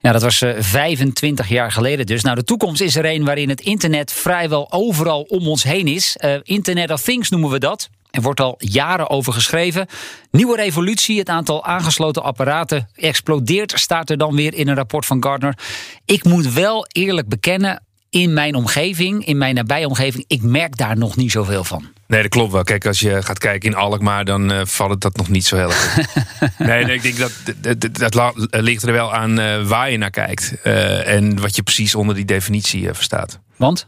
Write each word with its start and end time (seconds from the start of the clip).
Ja, 0.00 0.12
dat 0.12 0.22
was 0.22 0.42
eh, 0.42 0.54
25 0.58 1.48
jaar 1.48 1.72
geleden 1.72 2.06
dus. 2.06 2.22
Nou, 2.22 2.36
de 2.36 2.44
toekomst 2.44 2.80
is 2.80 2.96
er 2.96 3.04
een 3.04 3.24
waarin 3.24 3.48
het 3.48 3.60
internet 3.60 4.12
vrijwel 4.12 4.72
overal 4.72 5.22
om 5.22 5.48
ons 5.48 5.62
heen 5.62 5.86
is. 5.86 6.16
Internet 6.42 6.90
of 6.90 7.02
Things 7.02 7.30
noemen 7.30 7.50
we 7.50 7.58
dat. 7.58 7.88
Er 8.16 8.22
wordt 8.22 8.40
al 8.40 8.54
jaren 8.58 9.10
over 9.10 9.32
geschreven. 9.32 9.86
Nieuwe 10.30 10.56
revolutie, 10.56 11.18
het 11.18 11.28
aantal 11.28 11.64
aangesloten 11.64 12.22
apparaten 12.22 12.88
explodeert, 12.94 13.72
staat 13.76 14.10
er 14.10 14.16
dan 14.18 14.34
weer 14.36 14.54
in 14.54 14.68
een 14.68 14.74
rapport 14.74 15.06
van 15.06 15.22
Gartner. 15.22 15.58
Ik 16.04 16.24
moet 16.24 16.52
wel 16.52 16.86
eerlijk 16.92 17.28
bekennen, 17.28 17.84
in 18.10 18.32
mijn 18.32 18.54
omgeving, 18.54 19.24
in 19.26 19.38
mijn 19.38 19.54
nabije 19.54 19.86
omgeving, 19.86 20.24
ik 20.26 20.42
merk 20.42 20.76
daar 20.76 20.96
nog 20.98 21.16
niet 21.16 21.30
zoveel 21.30 21.64
van. 21.64 21.88
Nee, 22.06 22.22
dat 22.22 22.30
klopt 22.30 22.52
wel. 22.52 22.62
Kijk, 22.62 22.86
als 22.86 23.00
je 23.00 23.22
gaat 23.22 23.38
kijken 23.38 23.70
in 23.70 23.76
Alkmaar, 23.76 24.24
dan 24.24 24.52
eh, 24.52 24.60
valt 24.64 24.90
het 24.90 25.00
dat 25.00 25.16
nog 25.16 25.28
niet 25.28 25.46
zo 25.46 25.56
heel 25.56 25.70
erg 25.70 25.96
nee, 26.58 26.84
nee, 26.84 26.94
ik 26.94 27.02
denk 27.02 27.16
dat 27.16 27.32
dat, 27.78 27.94
dat, 27.98 28.14
la- 28.14 28.32
ligt 28.50 28.82
er 28.82 28.92
wel 28.92 29.14
aan 29.14 29.38
eh, 29.38 29.62
waar 29.66 29.90
je 29.90 29.96
naar 29.98 30.10
kijkt. 30.10 30.54
eh, 30.62 31.08
en 31.14 31.40
wat 31.40 31.56
je 31.56 31.62
precies 31.62 31.94
onder 31.94 32.14
die 32.14 32.24
definitie 32.24 32.88
eh, 32.88 32.94
verstaat. 32.94 33.40
Want? 33.56 33.84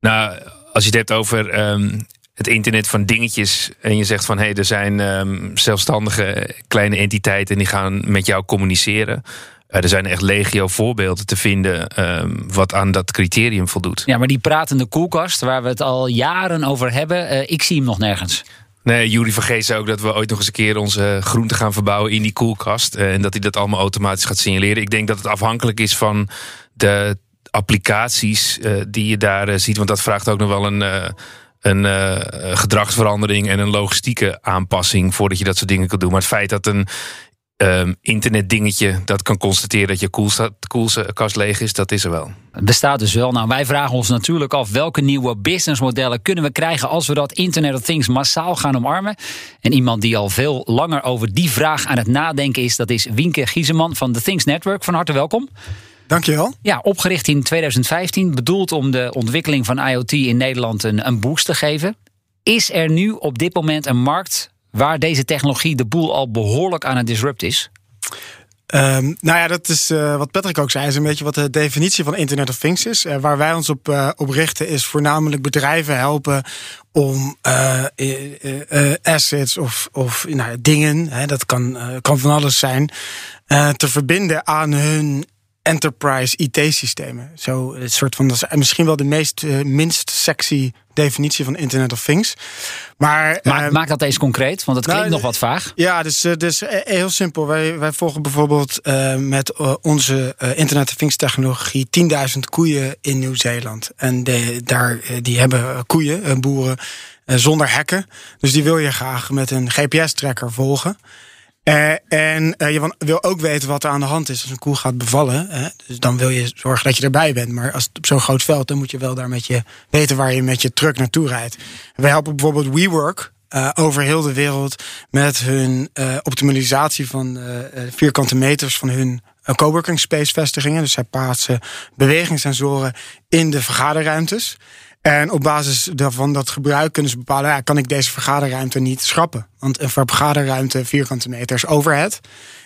Nou, 0.00 0.38
als 0.72 0.82
je 0.84 0.88
het 0.88 0.98
hebt 0.98 1.12
over 1.12 1.48
ehm, 1.50 2.00
het 2.34 2.46
internet 2.48 2.88
van 2.88 3.04
dingetjes. 3.04 3.70
en 3.80 3.96
je 3.96 4.04
zegt 4.04 4.24
van 4.24 4.38
hé, 4.38 4.44
hey, 4.44 4.54
er 4.54 4.64
zijn 4.64 5.00
ehm, 5.00 5.56
zelfstandige 5.56 6.54
kleine 6.68 6.96
entiteiten. 6.96 7.58
die 7.58 7.66
gaan 7.66 8.02
met 8.06 8.26
jou 8.26 8.44
communiceren. 8.44 9.22
Eh, 9.66 9.82
er 9.82 9.88
zijn 9.88 10.06
echt 10.06 10.22
legio 10.22 10.68
voorbeelden 10.68 11.26
te 11.26 11.36
vinden. 11.36 11.88
ehm, 11.88 12.30
wat 12.52 12.74
aan 12.74 12.90
dat 12.92 13.10
criterium 13.10 13.68
voldoet. 13.68 14.02
Ja, 14.06 14.18
maar 14.18 14.26
die 14.26 14.38
pratende 14.38 14.86
koelkast, 14.86 15.40
waar 15.40 15.62
we 15.62 15.68
het 15.68 15.80
al 15.80 16.06
jaren 16.06 16.64
over 16.64 16.92
hebben, 16.92 17.28
eh, 17.28 17.50
ik 17.50 17.62
zie 17.62 17.76
hem 17.76 17.84
nog 17.84 17.98
nergens. 17.98 18.42
Nee, 18.82 19.08
Jury 19.08 19.32
vergeet 19.32 19.64
ze 19.64 19.74
ook 19.74 19.86
dat 19.86 20.00
we 20.00 20.14
ooit 20.14 20.28
nog 20.28 20.38
eens 20.38 20.46
een 20.46 20.52
keer 20.52 20.76
onze 20.76 21.18
groenten 21.22 21.56
gaan 21.56 21.72
verbouwen 21.72 22.12
in 22.12 22.22
die 22.22 22.32
koelkast. 22.32 22.94
eh, 22.94 23.12
En 23.14 23.22
dat 23.22 23.32
hij 23.32 23.40
dat 23.40 23.56
allemaal 23.56 23.80
automatisch 23.80 24.24
gaat 24.24 24.38
signaleren. 24.38 24.82
Ik 24.82 24.90
denk 24.90 25.08
dat 25.08 25.16
het 25.16 25.26
afhankelijk 25.26 25.80
is 25.80 25.96
van 25.96 26.28
de 26.72 27.16
applicaties 27.50 28.58
die 28.88 29.06
je 29.06 29.16
daar 29.16 29.60
ziet. 29.60 29.76
Want 29.76 29.88
dat 29.88 30.00
vraagt 30.00 30.28
ook 30.28 30.38
nog 30.38 30.48
wel 30.48 30.66
een, 30.66 31.14
een 31.62 31.86
eh, 31.86 32.56
gedragsverandering 32.56 33.48
en 33.48 33.58
een 33.58 33.70
logistieke 33.70 34.38
aanpassing 34.40 35.14
voordat 35.14 35.38
je 35.38 35.44
dat 35.44 35.56
soort 35.56 35.68
dingen 35.68 35.88
kan 35.88 35.98
doen. 35.98 36.10
Maar 36.10 36.20
het 36.20 36.28
feit 36.28 36.48
dat 36.48 36.66
een 36.66 36.86
ehm, 37.56 37.92
internetdingetje 38.00 39.00
dat 39.04 39.22
kan 39.22 39.36
constateren 39.36 39.88
dat 39.88 40.00
je 40.00 40.08
koelkast 40.68 41.36
leeg 41.36 41.60
is, 41.60 41.72
dat 41.72 41.92
is 41.92 42.04
er 42.04 42.10
wel. 42.10 42.30
Bestaat 42.60 42.98
dus 42.98 43.14
wel. 43.14 43.32
Nou, 43.32 43.48
wij 43.48 43.66
vragen 43.66 43.96
ons 43.96 44.08
natuurlijk 44.08 44.54
af 44.54 44.70
welke 44.70 45.00
nieuwe 45.00 45.36
businessmodellen 45.36 46.22
kunnen 46.22 46.44
we 46.44 46.52
krijgen 46.52 46.88
als 46.88 47.06
we 47.06 47.14
dat 47.14 47.32
Internet 47.32 47.74
of 47.74 47.80
Things 47.80 48.08
massaal 48.08 48.56
gaan 48.56 48.76
omarmen. 48.76 49.16
En 49.60 49.72
iemand 49.72 50.02
die 50.02 50.16
al 50.16 50.28
veel 50.28 50.62
langer 50.64 51.02
over 51.02 51.32
die 51.32 51.50
vraag 51.50 51.86
aan 51.86 51.98
het 51.98 52.06
nadenken 52.06 52.62
is, 52.62 52.76
dat 52.76 52.90
is 52.90 53.06
Wienke 53.14 53.46
Gieseman 53.46 53.96
van 53.96 54.12
The 54.12 54.22
Things 54.22 54.44
Network. 54.44 54.84
Van 54.84 54.94
harte 54.94 55.12
welkom. 55.12 55.48
Dankjewel. 56.12 56.54
Ja, 56.62 56.78
opgericht 56.78 57.28
in 57.28 57.42
2015, 57.42 58.34
bedoeld 58.34 58.72
om 58.72 58.90
de 58.90 59.10
ontwikkeling 59.12 59.66
van 59.66 59.78
IoT 59.78 60.12
in 60.12 60.36
Nederland 60.36 60.82
een, 60.82 61.06
een 61.06 61.20
boost 61.20 61.46
te 61.46 61.54
geven. 61.54 61.96
Is 62.42 62.72
er 62.72 62.90
nu 62.90 63.10
op 63.10 63.38
dit 63.38 63.54
moment 63.54 63.86
een 63.86 64.02
markt 64.02 64.50
waar 64.70 64.98
deze 64.98 65.24
technologie 65.24 65.76
de 65.76 65.86
boel 65.86 66.14
al 66.14 66.30
behoorlijk 66.30 66.84
aan 66.84 66.96
het 66.96 67.06
disrupt 67.06 67.42
is? 67.42 67.70
Ehm, 68.66 69.04
nou 69.04 69.38
ja, 69.38 69.46
dat 69.46 69.68
is 69.68 69.90
eh, 69.90 70.16
wat 70.16 70.30
Patrick 70.30 70.58
ook 70.58 70.70
zei, 70.70 70.86
is 70.86 70.96
een 70.96 71.02
beetje 71.02 71.24
wat 71.24 71.34
de 71.34 71.50
definitie 71.50 72.04
van 72.04 72.16
Internet 72.16 72.48
of 72.48 72.58
Things 72.58 72.86
is. 72.86 73.04
Eh, 73.04 73.16
waar 73.16 73.38
wij 73.38 73.54
ons 73.54 73.68
op, 73.68 73.88
eh, 73.88 74.10
op 74.16 74.28
richten 74.28 74.68
is 74.68 74.86
voornamelijk 74.86 75.42
bedrijven 75.42 75.96
helpen 75.96 76.44
om 76.92 77.36
assets 79.02 79.58
of, 79.58 79.88
of 79.92 80.26
nou, 80.28 80.56
dingen, 80.60 81.08
hè, 81.08 81.26
dat 81.26 81.46
kan, 81.46 81.78
kan 82.00 82.18
van 82.18 82.30
alles 82.30 82.58
zijn, 82.58 82.90
te 83.76 83.88
verbinden 83.88 84.46
aan 84.46 84.72
hun 84.72 85.24
enterprise 85.62 86.36
IT-systemen. 86.36 87.30
Zo 87.34 87.72
een 87.72 87.90
soort 87.90 88.14
van, 88.14 88.28
dat 88.28 88.36
is 88.36 88.56
misschien 88.56 88.84
wel 88.86 88.96
de 88.96 89.04
meest 89.04 89.42
eh, 89.42 89.60
minst 89.60 90.10
sexy 90.10 90.72
definitie 90.94 91.44
van 91.44 91.56
Internet 91.56 91.92
of 91.92 92.04
Things. 92.04 92.34
Maar 92.96 93.40
Maak, 93.42 93.62
ehm, 93.62 93.72
maak 93.72 93.88
dat 93.88 94.02
eens 94.02 94.18
concreet, 94.18 94.64
want 94.64 94.76
het 94.76 94.86
klinkt 94.86 95.02
nou, 95.02 95.14
nog 95.14 95.22
wat 95.22 95.38
vaag. 95.38 95.72
Ja, 95.74 96.02
dus, 96.02 96.24
eh, 96.24 96.32
dus 96.36 96.62
eh, 96.62 96.80
heel 96.84 97.10
simpel. 97.10 97.46
Wij, 97.46 97.78
wij 97.78 97.92
volgen 97.92 98.22
bijvoorbeeld 98.22 98.80
eh, 98.80 99.16
met 99.16 99.50
eh, 99.50 99.74
onze 99.80 100.34
eh, 100.38 100.58
Internet 100.58 100.88
of 100.88 100.94
Things 100.94 101.16
technologie 101.16 101.88
10.000 102.34 102.38
koeien 102.50 102.96
in 103.00 103.18
Nieuw-Zeeland. 103.18 103.90
En 103.96 104.24
de, 104.24 104.60
daar, 104.64 104.98
eh, 104.98 105.16
die 105.22 105.38
hebben 105.38 105.86
koeien, 105.86 106.24
eh, 106.24 106.36
boeren, 106.36 106.76
eh, 107.24 107.36
zonder 107.36 107.72
hekken. 107.74 108.06
Dus 108.38 108.52
die 108.52 108.62
wil 108.62 108.78
je 108.78 108.92
graag 108.92 109.30
met 109.30 109.50
een 109.50 109.70
GPS-tracker 109.70 110.52
volgen. 110.52 110.98
Eh, 111.62 111.90
en 112.08 112.56
eh, 112.56 112.72
je 112.72 112.94
wil 112.98 113.22
ook 113.22 113.40
weten 113.40 113.68
wat 113.68 113.84
er 113.84 113.90
aan 113.90 114.00
de 114.00 114.06
hand 114.06 114.28
is 114.28 114.42
als 114.42 114.50
een 114.50 114.58
koe 114.58 114.76
gaat 114.76 114.98
bevallen. 114.98 115.50
Hè? 115.50 115.68
Dus 115.86 115.98
dan 115.98 116.16
wil 116.16 116.28
je 116.28 116.52
zorgen 116.54 116.84
dat 116.84 116.96
je 116.96 117.04
erbij 117.04 117.32
bent. 117.32 117.48
Maar 117.48 117.72
als 117.72 117.84
het 117.84 117.98
op 117.98 118.06
zo'n 118.06 118.20
groot 118.20 118.42
veld, 118.42 118.68
dan 118.68 118.78
moet 118.78 118.90
je 118.90 118.98
wel 118.98 119.14
daar 119.14 119.28
met 119.28 119.46
je 119.46 119.62
weten 119.90 120.16
waar 120.16 120.32
je 120.32 120.42
met 120.42 120.62
je 120.62 120.72
truck 120.72 120.98
naartoe 120.98 121.28
rijdt. 121.28 121.56
Wij 121.94 122.10
helpen 122.10 122.36
bijvoorbeeld 122.36 122.74
WeWork 122.74 123.32
eh, 123.48 123.68
over 123.74 124.02
heel 124.02 124.22
de 124.22 124.32
wereld 124.32 124.82
met 125.10 125.38
hun 125.38 125.90
optimalisatie 126.22 127.08
van 127.08 127.38
vierkante 127.90 128.36
meters 128.36 128.78
van 128.78 128.88
hun 128.88 129.22
coworking 129.54 130.00
space 130.00 130.32
vestigingen. 130.32 130.82
Dus 130.82 130.92
zij 130.92 131.04
plaatsen 131.04 131.60
bewegingssensoren 131.96 132.92
in 133.28 133.50
de 133.50 133.62
vergaderruimtes. 133.62 134.56
En 135.02 135.30
op 135.30 135.40
basis 135.40 135.90
daarvan 135.94 136.32
dat 136.32 136.50
gebruik 136.50 136.92
kunnen 136.92 137.10
ze 137.10 137.18
bepalen, 137.18 137.50
ja, 137.50 137.60
kan 137.60 137.78
ik 137.78 137.88
deze 137.88 138.10
vergaderruimte 138.10 138.80
niet 138.80 139.00
schrappen? 139.00 139.46
Want 139.58 139.80
een 139.80 139.90
vergaderruimte 139.90 140.84
vierkante 140.84 141.28
meter 141.28 141.56
is 141.56 141.66
overhead. 141.66 142.20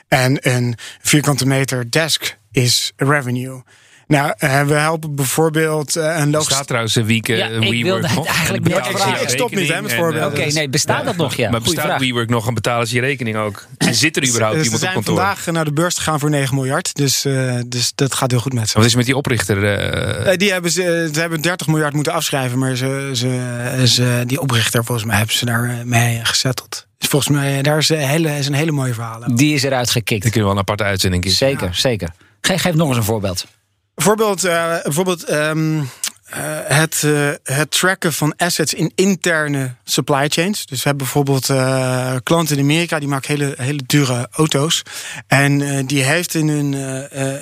En 0.09 0.39
een 0.41 0.75
vierkante 1.01 1.47
meter 1.47 1.91
desk 1.91 2.39
is 2.51 2.93
revenue. 2.97 3.63
Nou, 4.07 4.35
uh, 4.39 4.63
we 4.63 4.75
helpen 4.75 5.15
bijvoorbeeld 5.15 5.97
uh, 5.97 6.19
een 6.19 6.31
logistiek... 6.31 6.67
trouwens 6.67 6.95
een 6.95 7.07
week 7.07 7.29
uh, 7.29 7.39
ja, 7.39 7.47
ik 7.47 7.85
wilde 7.85 8.09
het 8.09 8.27
eigenlijk. 8.27 8.67
Ik 9.21 9.29
stop 9.29 9.55
niet 9.55 9.73
hè, 9.73 9.83
met 9.83 9.93
voorbeeld. 9.93 10.25
Oké, 10.27 10.41
okay, 10.41 10.53
nee, 10.53 10.69
bestaat 10.69 11.05
dat 11.05 11.17
nog? 11.17 11.35
Ja. 11.35 11.51
Maar 11.51 11.61
bestaat 11.61 11.85
vraag. 11.85 11.99
WeWork 11.99 12.29
nog 12.29 12.47
en 12.47 12.55
betalen 12.55 12.87
ze 12.87 12.95
je 12.95 13.01
rekening 13.01 13.37
ook? 13.37 13.67
En 13.79 13.95
zit 13.95 14.17
er 14.17 14.29
überhaupt 14.29 14.65
iemand 14.65 14.83
op 14.83 14.89
kantoor? 14.93 15.03
Ze 15.03 15.11
zijn 15.11 15.35
vandaag 15.35 15.55
naar 15.55 15.65
de 15.65 15.73
beurs 15.73 15.97
gegaan 15.97 16.21
voor 16.21 16.31
9 16.31 16.55
miljard. 16.55 16.95
Dus, 16.95 17.27
dus 17.67 17.93
dat 17.95 18.15
gaat 18.15 18.31
heel 18.31 18.41
goed 18.41 18.53
met 18.53 18.69
ze. 18.69 18.77
Wat 18.79 18.87
is 18.87 18.95
met 18.95 19.05
die 19.05 19.17
oprichter? 19.17 19.61
die 20.39 20.53
hebben 20.53 20.71
ze, 20.71 21.11
ze 21.13 21.21
hebben 21.21 21.41
30 21.41 21.67
miljard 21.67 21.95
moeten 21.95 22.13
afschrijven. 22.13 22.59
Maar 22.59 22.77
ze, 22.77 23.11
ze, 23.13 23.83
ze, 23.87 24.25
die 24.27 24.41
oprichter, 24.41 24.85
volgens 24.85 25.07
mij, 25.07 25.17
hebben 25.17 25.37
ze 25.37 25.45
daar 25.45 25.81
mee 25.85 26.21
gezetteld. 26.23 26.87
Dus 26.99 27.09
volgens 27.09 27.37
mij, 27.37 27.63
daar 27.63 27.79
is 27.79 27.89
een 27.89 27.99
hele, 27.99 28.39
is 28.39 28.47
een 28.47 28.55
hele 28.55 28.73
mooie 28.73 28.95
verhaal. 28.95 29.23
Die 29.35 29.55
is 29.55 29.63
eruit 29.63 29.91
gekikt. 29.91 30.25
Ik 30.25 30.31
kunnen 30.31 30.49
wel 30.49 30.59
een 30.59 30.63
aparte 30.63 30.85
uitzending 30.85 31.23
kiezen. 31.23 31.49
Zeker, 31.49 31.75
zeker. 31.75 32.09
Geef, 32.41 32.61
geef 32.61 32.75
nog 32.75 32.89
eens 32.89 32.97
een 32.97 33.03
voorbeeld. 33.03 33.47
Bijvoorbeeld, 33.97 34.45
uh, 34.45 34.83
bijvoorbeeld 34.83 35.31
um, 35.31 35.79
uh, 35.79 35.87
het, 36.65 37.03
uh, 37.05 37.31
het 37.43 37.71
tracken 37.71 38.13
van 38.13 38.37
assets 38.37 38.75
in 38.75 38.93
interne 38.95 39.75
supply 39.85 40.29
chains. 40.29 40.67
Dus 40.67 40.83
we 40.83 40.89
hebben 40.89 41.07
bijvoorbeeld 41.07 41.47
klanten 42.23 42.57
in 42.57 42.63
Amerika 42.63 42.99
die 42.99 43.09
maken 43.09 43.39
hele, 43.39 43.55
hele 43.57 43.83
dure 43.87 44.29
auto's. 44.31 44.83
En 45.27 45.87
die 45.87 46.03
heeft 46.03 46.35
in 46.35 46.49
hun 46.49 46.73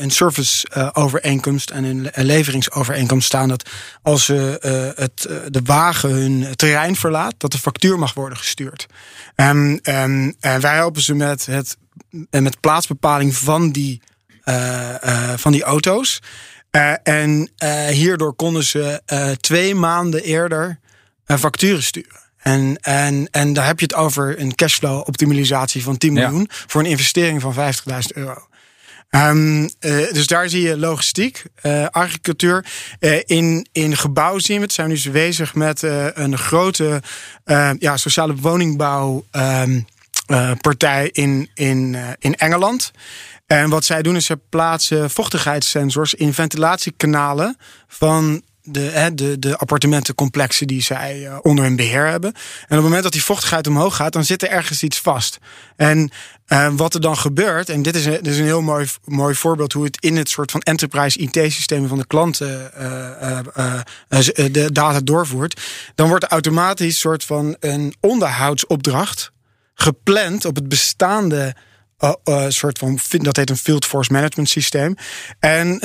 een 0.03 0.11
service 0.11 0.93
overeenkomst 0.93 1.71
en 1.71 1.85
een 1.85 2.11
leveringsovereenkomst 2.15 3.27
staan 3.27 3.49
dat 3.49 3.71
als 4.03 4.27
het, 4.27 5.29
de 5.49 5.61
wagen 5.65 6.11
hun 6.11 6.57
terrein 6.57 6.97
verlaat, 6.97 7.35
dat 7.39 7.53
de 7.53 7.59
factuur 7.59 7.99
mag 7.99 8.15
worden 8.15 8.39
gestuurd. 8.39 8.87
Um, 9.37 9.81
um, 9.83 10.35
en 10.41 10.61
wij 10.61 10.75
helpen 10.75 11.03
ze 11.03 11.15
met 11.15 11.47
het 11.47 11.77
met 12.31 12.61
plaatsbepaling 12.61 13.37
van 13.37 13.71
die 13.71 14.01
van 15.37 15.53
die 15.53 15.63
auto's. 15.63 16.23
Uh, 16.71 16.93
en 17.03 17.51
hierdoor 17.91 18.35
konden 18.35 18.65
ze 18.65 19.03
twee 19.41 19.75
maanden 19.75 20.23
eerder 20.23 20.79
facturen 21.27 21.83
sturen. 21.83 22.23
En, 22.45 22.79
en, 22.81 23.29
en 23.31 23.53
daar 23.53 23.67
heb 23.67 23.79
je 23.81 23.87
het 23.87 23.95
over 23.95 24.41
een 24.41 24.55
cashflow 24.55 24.99
optimalisatie 24.99 25.83
van 25.83 25.97
10 25.97 26.13
miljoen 26.13 26.47
ja. 26.51 26.57
voor 26.67 26.81
een 26.81 26.91
investering 26.91 27.41
van 27.41 27.55
50.000 27.55 27.63
euro. 28.15 28.47
Um, 29.11 29.63
uh, 29.63 29.69
dus 30.13 30.27
daar 30.27 30.49
zie 30.49 30.63
je 30.63 30.79
logistiek, 30.79 31.45
uh. 31.63 31.87
Uh, 33.01 33.19
in, 33.25 33.67
in 33.73 33.97
gebouw 33.97 34.39
zien 34.39 34.57
we 34.57 34.63
het. 34.63 34.73
Zijn 34.73 34.89
we 34.89 35.01
nu 35.05 35.11
bezig 35.11 35.55
met 35.55 35.83
een 36.15 36.39
grote 36.39 37.03
ja, 37.79 37.97
sociale 37.97 38.35
woningbouw 38.35 39.25
um, 39.33 39.87
partij 40.61 41.09
in, 41.13 41.51
in, 41.55 41.97
in 42.19 42.35
Engeland. 42.35 42.91
En 43.47 43.71
wat 43.71 43.85
zij 43.85 44.03
doen 44.03 44.17
is 44.17 44.27
ze 44.27 44.41
plaatsen 44.49 45.11
vochtigheidssensors 45.11 46.15
in 46.15 46.35
ventilatiekanalen 46.35 47.57
van 47.87 48.43
de, 48.67 49.11
de, 49.15 49.39
de 49.39 49.57
appartementencomplexen 49.57 50.67
die 50.67 50.83
zij 50.83 51.21
uh, 51.21 51.37
onder 51.43 51.65
hun 51.65 51.77
beheer 51.77 52.07
hebben. 52.07 52.33
En 52.33 52.41
op 52.63 52.69
het 52.69 52.83
moment 52.83 53.03
dat 53.03 53.13
die 53.13 53.25
vochtigheid 53.25 53.67
omhoog 53.67 53.97
gaat, 53.97 54.13
dan 54.13 54.25
zit 54.25 54.43
er 54.43 54.49
ergens 54.49 54.83
iets 54.83 55.01
vast. 55.01 55.39
En 55.77 56.11
uh, 56.49 56.69
wat 56.73 56.95
er 56.95 57.01
dan 57.01 57.17
gebeurt, 57.17 57.69
en 57.69 57.83
dit 57.83 57.97
is, 57.97 58.07
een, 58.07 58.23
is 58.23 58.39
een 58.39 58.45
heel 58.45 58.63
mooi, 58.63 58.87
mooi 59.05 59.35
voorbeeld 59.35 59.73
hoe 59.73 59.85
het 59.85 59.97
in 60.01 60.17
het 60.17 60.29
soort 60.29 60.51
van 60.51 60.61
enterprise 60.61 61.19
IT-systemen 61.19 61.89
van 61.89 61.99
de 61.99 62.07
klanten 62.07 62.71
uh, 62.79 64.49
de 64.53 64.73
data 64.73 65.01
doorvoert, 65.01 65.61
dan 65.95 66.09
wordt 66.09 66.25
er 66.25 66.31
automatisch 66.31 66.99
soort 66.99 67.25
van 67.25 67.57
een 67.61 67.95
onderhoudsopdracht 68.01 69.33
gepland 69.75 70.45
op 70.45 70.55
het 70.55 70.69
bestaande 70.69 71.55
uh, 72.01 72.45
soort 72.49 72.79
van, 72.79 72.99
dat 73.11 73.37
heet 73.37 73.51
een 73.51 73.57
field 73.57 73.85
force 73.85 74.13
management 74.13 74.49
systeem. 74.49 74.97
En 75.39 75.69
uh, 75.69 75.81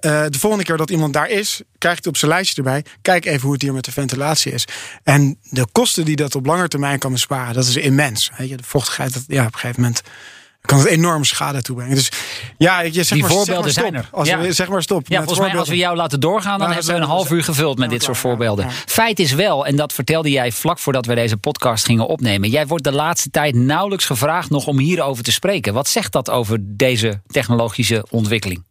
de 0.00 0.38
volgende 0.38 0.64
keer 0.64 0.76
dat 0.76 0.90
iemand 0.90 1.12
daar 1.12 1.28
is, 1.28 1.62
krijgt 1.78 2.04
hij 2.04 2.12
op 2.12 2.18
zijn 2.18 2.30
lijstje 2.30 2.56
erbij. 2.56 2.84
Kijk 3.02 3.24
even 3.24 3.42
hoe 3.42 3.52
het 3.52 3.62
hier 3.62 3.72
met 3.72 3.84
de 3.84 3.92
ventilatie 3.92 4.52
is. 4.52 4.66
En 5.02 5.38
de 5.50 5.66
kosten 5.72 6.04
die 6.04 6.16
dat 6.16 6.34
op 6.34 6.46
lange 6.46 6.68
termijn 6.68 6.98
kan 6.98 7.12
besparen, 7.12 7.54
dat 7.54 7.66
is 7.66 7.76
immens. 7.76 8.30
Weet 8.36 8.48
je, 8.48 8.56
de 8.56 8.62
vochtigheid, 8.62 9.12
dat, 9.12 9.22
ja, 9.26 9.46
op 9.46 9.52
een 9.52 9.58
gegeven 9.58 9.82
moment 9.82 10.02
kan 10.66 10.78
het 10.78 10.86
enorme 10.86 11.24
schade 11.24 11.62
toebrengen. 11.62 11.94
Dus 11.94 12.08
ja, 12.58 12.80
je 12.80 12.92
zeg 12.92 13.08
die 13.08 13.20
maar, 13.20 13.30
voorbeelden 13.30 13.72
zeg 13.72 13.82
maar 13.82 13.92
zijn 13.92 14.04
er. 14.04 14.18
Als 14.18 14.28
ja. 14.28 14.38
we, 14.38 14.52
zeg 14.52 14.68
maar 14.68 14.82
stop. 14.82 15.08
Ja, 15.08 15.22
volgens 15.22 15.38
mij 15.48 15.58
als 15.58 15.68
we 15.68 15.76
jou 15.76 15.96
laten 15.96 16.20
doorgaan, 16.20 16.58
dan 16.58 16.70
hebben 16.70 16.86
we 16.86 17.00
een 17.00 17.02
half 17.02 17.30
uur 17.30 17.44
gevuld 17.44 17.78
met 17.78 17.90
dit 17.90 18.02
soort 18.02 18.18
voorbeelden. 18.18 18.70
Feit 18.70 19.18
is 19.18 19.32
wel, 19.32 19.66
en 19.66 19.76
dat 19.76 19.92
vertelde 19.92 20.30
jij 20.30 20.52
vlak 20.52 20.78
voordat 20.78 21.06
we 21.06 21.14
deze 21.14 21.36
podcast 21.36 21.84
gingen 21.84 22.06
opnemen. 22.06 22.50
Jij 22.50 22.66
wordt 22.66 22.84
de 22.84 22.92
laatste 22.92 23.30
tijd 23.30 23.54
nauwelijks 23.54 24.04
gevraagd 24.04 24.50
nog 24.50 24.66
om 24.66 24.78
hierover 24.78 25.24
te 25.24 25.32
spreken. 25.32 25.74
Wat 25.74 25.88
zegt 25.88 26.12
dat 26.12 26.30
over 26.30 26.58
deze 26.62 27.22
technologische 27.26 28.06
ontwikkeling? 28.10 28.64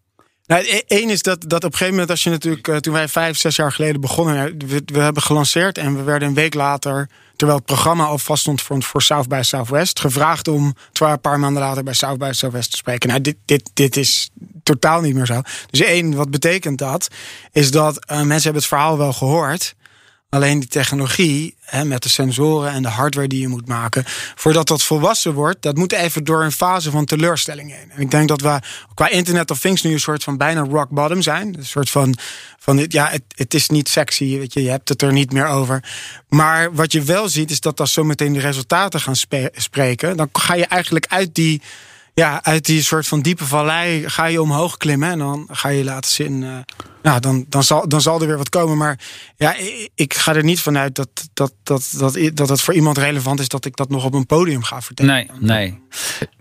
Nou, 0.45 0.81
één 0.87 1.09
is 1.09 1.21
dat, 1.21 1.41
dat 1.41 1.63
op 1.63 1.71
een 1.71 1.77
gegeven 1.77 1.91
moment, 1.91 2.09
als 2.09 2.23
je 2.23 2.29
natuurlijk, 2.29 2.67
uh, 2.67 2.75
toen 2.75 2.93
wij 2.93 3.07
vijf, 3.07 3.37
zes 3.37 3.55
jaar 3.55 3.71
geleden 3.71 4.01
begonnen, 4.01 4.55
we, 4.67 4.81
we, 4.85 4.99
hebben 4.99 5.23
gelanceerd 5.23 5.77
en 5.77 5.95
we 5.95 6.03
werden 6.03 6.27
een 6.27 6.33
week 6.33 6.53
later, 6.53 7.09
terwijl 7.43 7.63
het 7.65 7.73
programma 7.73 8.05
al 8.05 8.17
vast 8.17 8.41
stond 8.41 8.61
voor, 8.61 8.83
voor 8.83 9.01
South 9.01 9.27
by 9.27 9.39
Southwest, 9.41 9.99
gevraagd 9.99 10.47
om 10.47 10.75
een 10.93 11.19
paar 11.21 11.39
maanden 11.39 11.61
later 11.61 11.83
bij 11.83 11.93
South 11.93 12.17
by 12.17 12.29
Southwest 12.31 12.71
te 12.71 12.77
spreken. 12.77 13.09
Nou, 13.09 13.21
dit, 13.21 13.35
dit, 13.45 13.69
dit 13.73 13.97
is 13.97 14.29
totaal 14.63 15.01
niet 15.01 15.15
meer 15.15 15.25
zo. 15.25 15.41
Dus 15.69 15.79
één, 15.79 16.15
wat 16.15 16.31
betekent 16.31 16.77
dat? 16.77 17.07
Is 17.51 17.71
dat 17.71 17.95
uh, 17.95 18.17
mensen 18.17 18.43
hebben 18.43 18.61
het 18.61 18.65
verhaal 18.65 18.97
wel 18.97 19.13
gehoord. 19.13 19.75
Alleen 20.33 20.59
die 20.59 20.69
technologie, 20.69 21.55
hè, 21.59 21.85
met 21.85 22.03
de 22.03 22.09
sensoren 22.09 22.71
en 22.71 22.81
de 22.81 22.89
hardware 22.89 23.27
die 23.27 23.41
je 23.41 23.47
moet 23.47 23.67
maken, 23.67 24.03
voordat 24.35 24.67
dat 24.67 24.83
volwassen 24.83 25.33
wordt, 25.33 25.61
dat 25.61 25.77
moet 25.77 25.91
even 25.93 26.23
door 26.23 26.43
een 26.43 26.51
fase 26.51 26.91
van 26.91 27.05
teleurstelling 27.05 27.71
heen. 27.71 27.91
En 27.91 28.01
ik 28.01 28.11
denk 28.11 28.27
dat 28.27 28.41
we 28.41 28.59
qua 28.93 29.09
Internet 29.09 29.51
of 29.51 29.59
Things 29.59 29.81
nu 29.81 29.91
een 29.91 29.99
soort 29.99 30.23
van 30.23 30.37
bijna 30.37 30.61
rock 30.61 30.89
bottom 30.89 31.21
zijn. 31.21 31.57
Een 31.57 31.65
soort 31.65 31.89
van, 31.89 32.15
van 32.59 32.85
ja, 32.87 33.09
het, 33.09 33.21
het 33.35 33.53
is 33.53 33.69
niet 33.69 33.89
sexy, 33.89 34.37
weet 34.37 34.53
je, 34.53 34.63
je 34.63 34.69
hebt 34.69 34.89
het 34.89 35.01
er 35.01 35.13
niet 35.13 35.31
meer 35.31 35.47
over. 35.47 35.83
Maar 36.29 36.73
wat 36.73 36.91
je 36.91 37.01
wel 37.01 37.29
ziet, 37.29 37.51
is 37.51 37.59
dat 37.59 37.79
als 37.79 37.93
zometeen 37.93 38.33
de 38.33 38.39
resultaten 38.39 38.99
gaan 38.99 39.15
spreken, 39.55 40.17
dan 40.17 40.29
ga 40.31 40.55
je 40.55 40.65
eigenlijk 40.65 41.05
uit 41.07 41.35
die 41.35 41.61
ja, 42.13 42.43
uit 42.43 42.65
die 42.65 42.83
soort 42.83 43.07
van 43.07 43.21
diepe 43.21 43.45
vallei 43.45 44.09
ga 44.09 44.25
je 44.25 44.41
omhoog 44.41 44.77
klimmen. 44.77 45.09
En 45.09 45.19
dan 45.19 45.47
ga 45.51 45.69
je 45.69 45.83
laten 45.83 46.11
zien. 46.11 46.65
Nou, 47.03 47.19
dan, 47.19 47.45
dan, 47.49 47.63
zal, 47.63 47.87
dan 47.87 48.01
zal 48.01 48.21
er 48.21 48.27
weer 48.27 48.37
wat 48.37 48.49
komen. 48.49 48.77
Maar 48.77 48.99
ja, 49.35 49.55
ik, 49.55 49.89
ik 49.95 50.13
ga 50.13 50.35
er 50.35 50.43
niet 50.43 50.59
vanuit 50.59 50.95
dat, 50.95 51.09
dat, 51.33 51.53
dat, 51.63 51.93
dat, 51.97 52.17
dat 52.33 52.49
het 52.49 52.61
voor 52.61 52.73
iemand 52.73 52.97
relevant 52.97 53.39
is 53.39 53.47
dat 53.47 53.65
ik 53.65 53.75
dat 53.75 53.89
nog 53.89 54.05
op 54.05 54.13
een 54.13 54.25
podium 54.25 54.63
ga 54.63 54.81
vertellen. 54.81 55.13
Nee, 55.13 55.27
nee. 55.39 55.79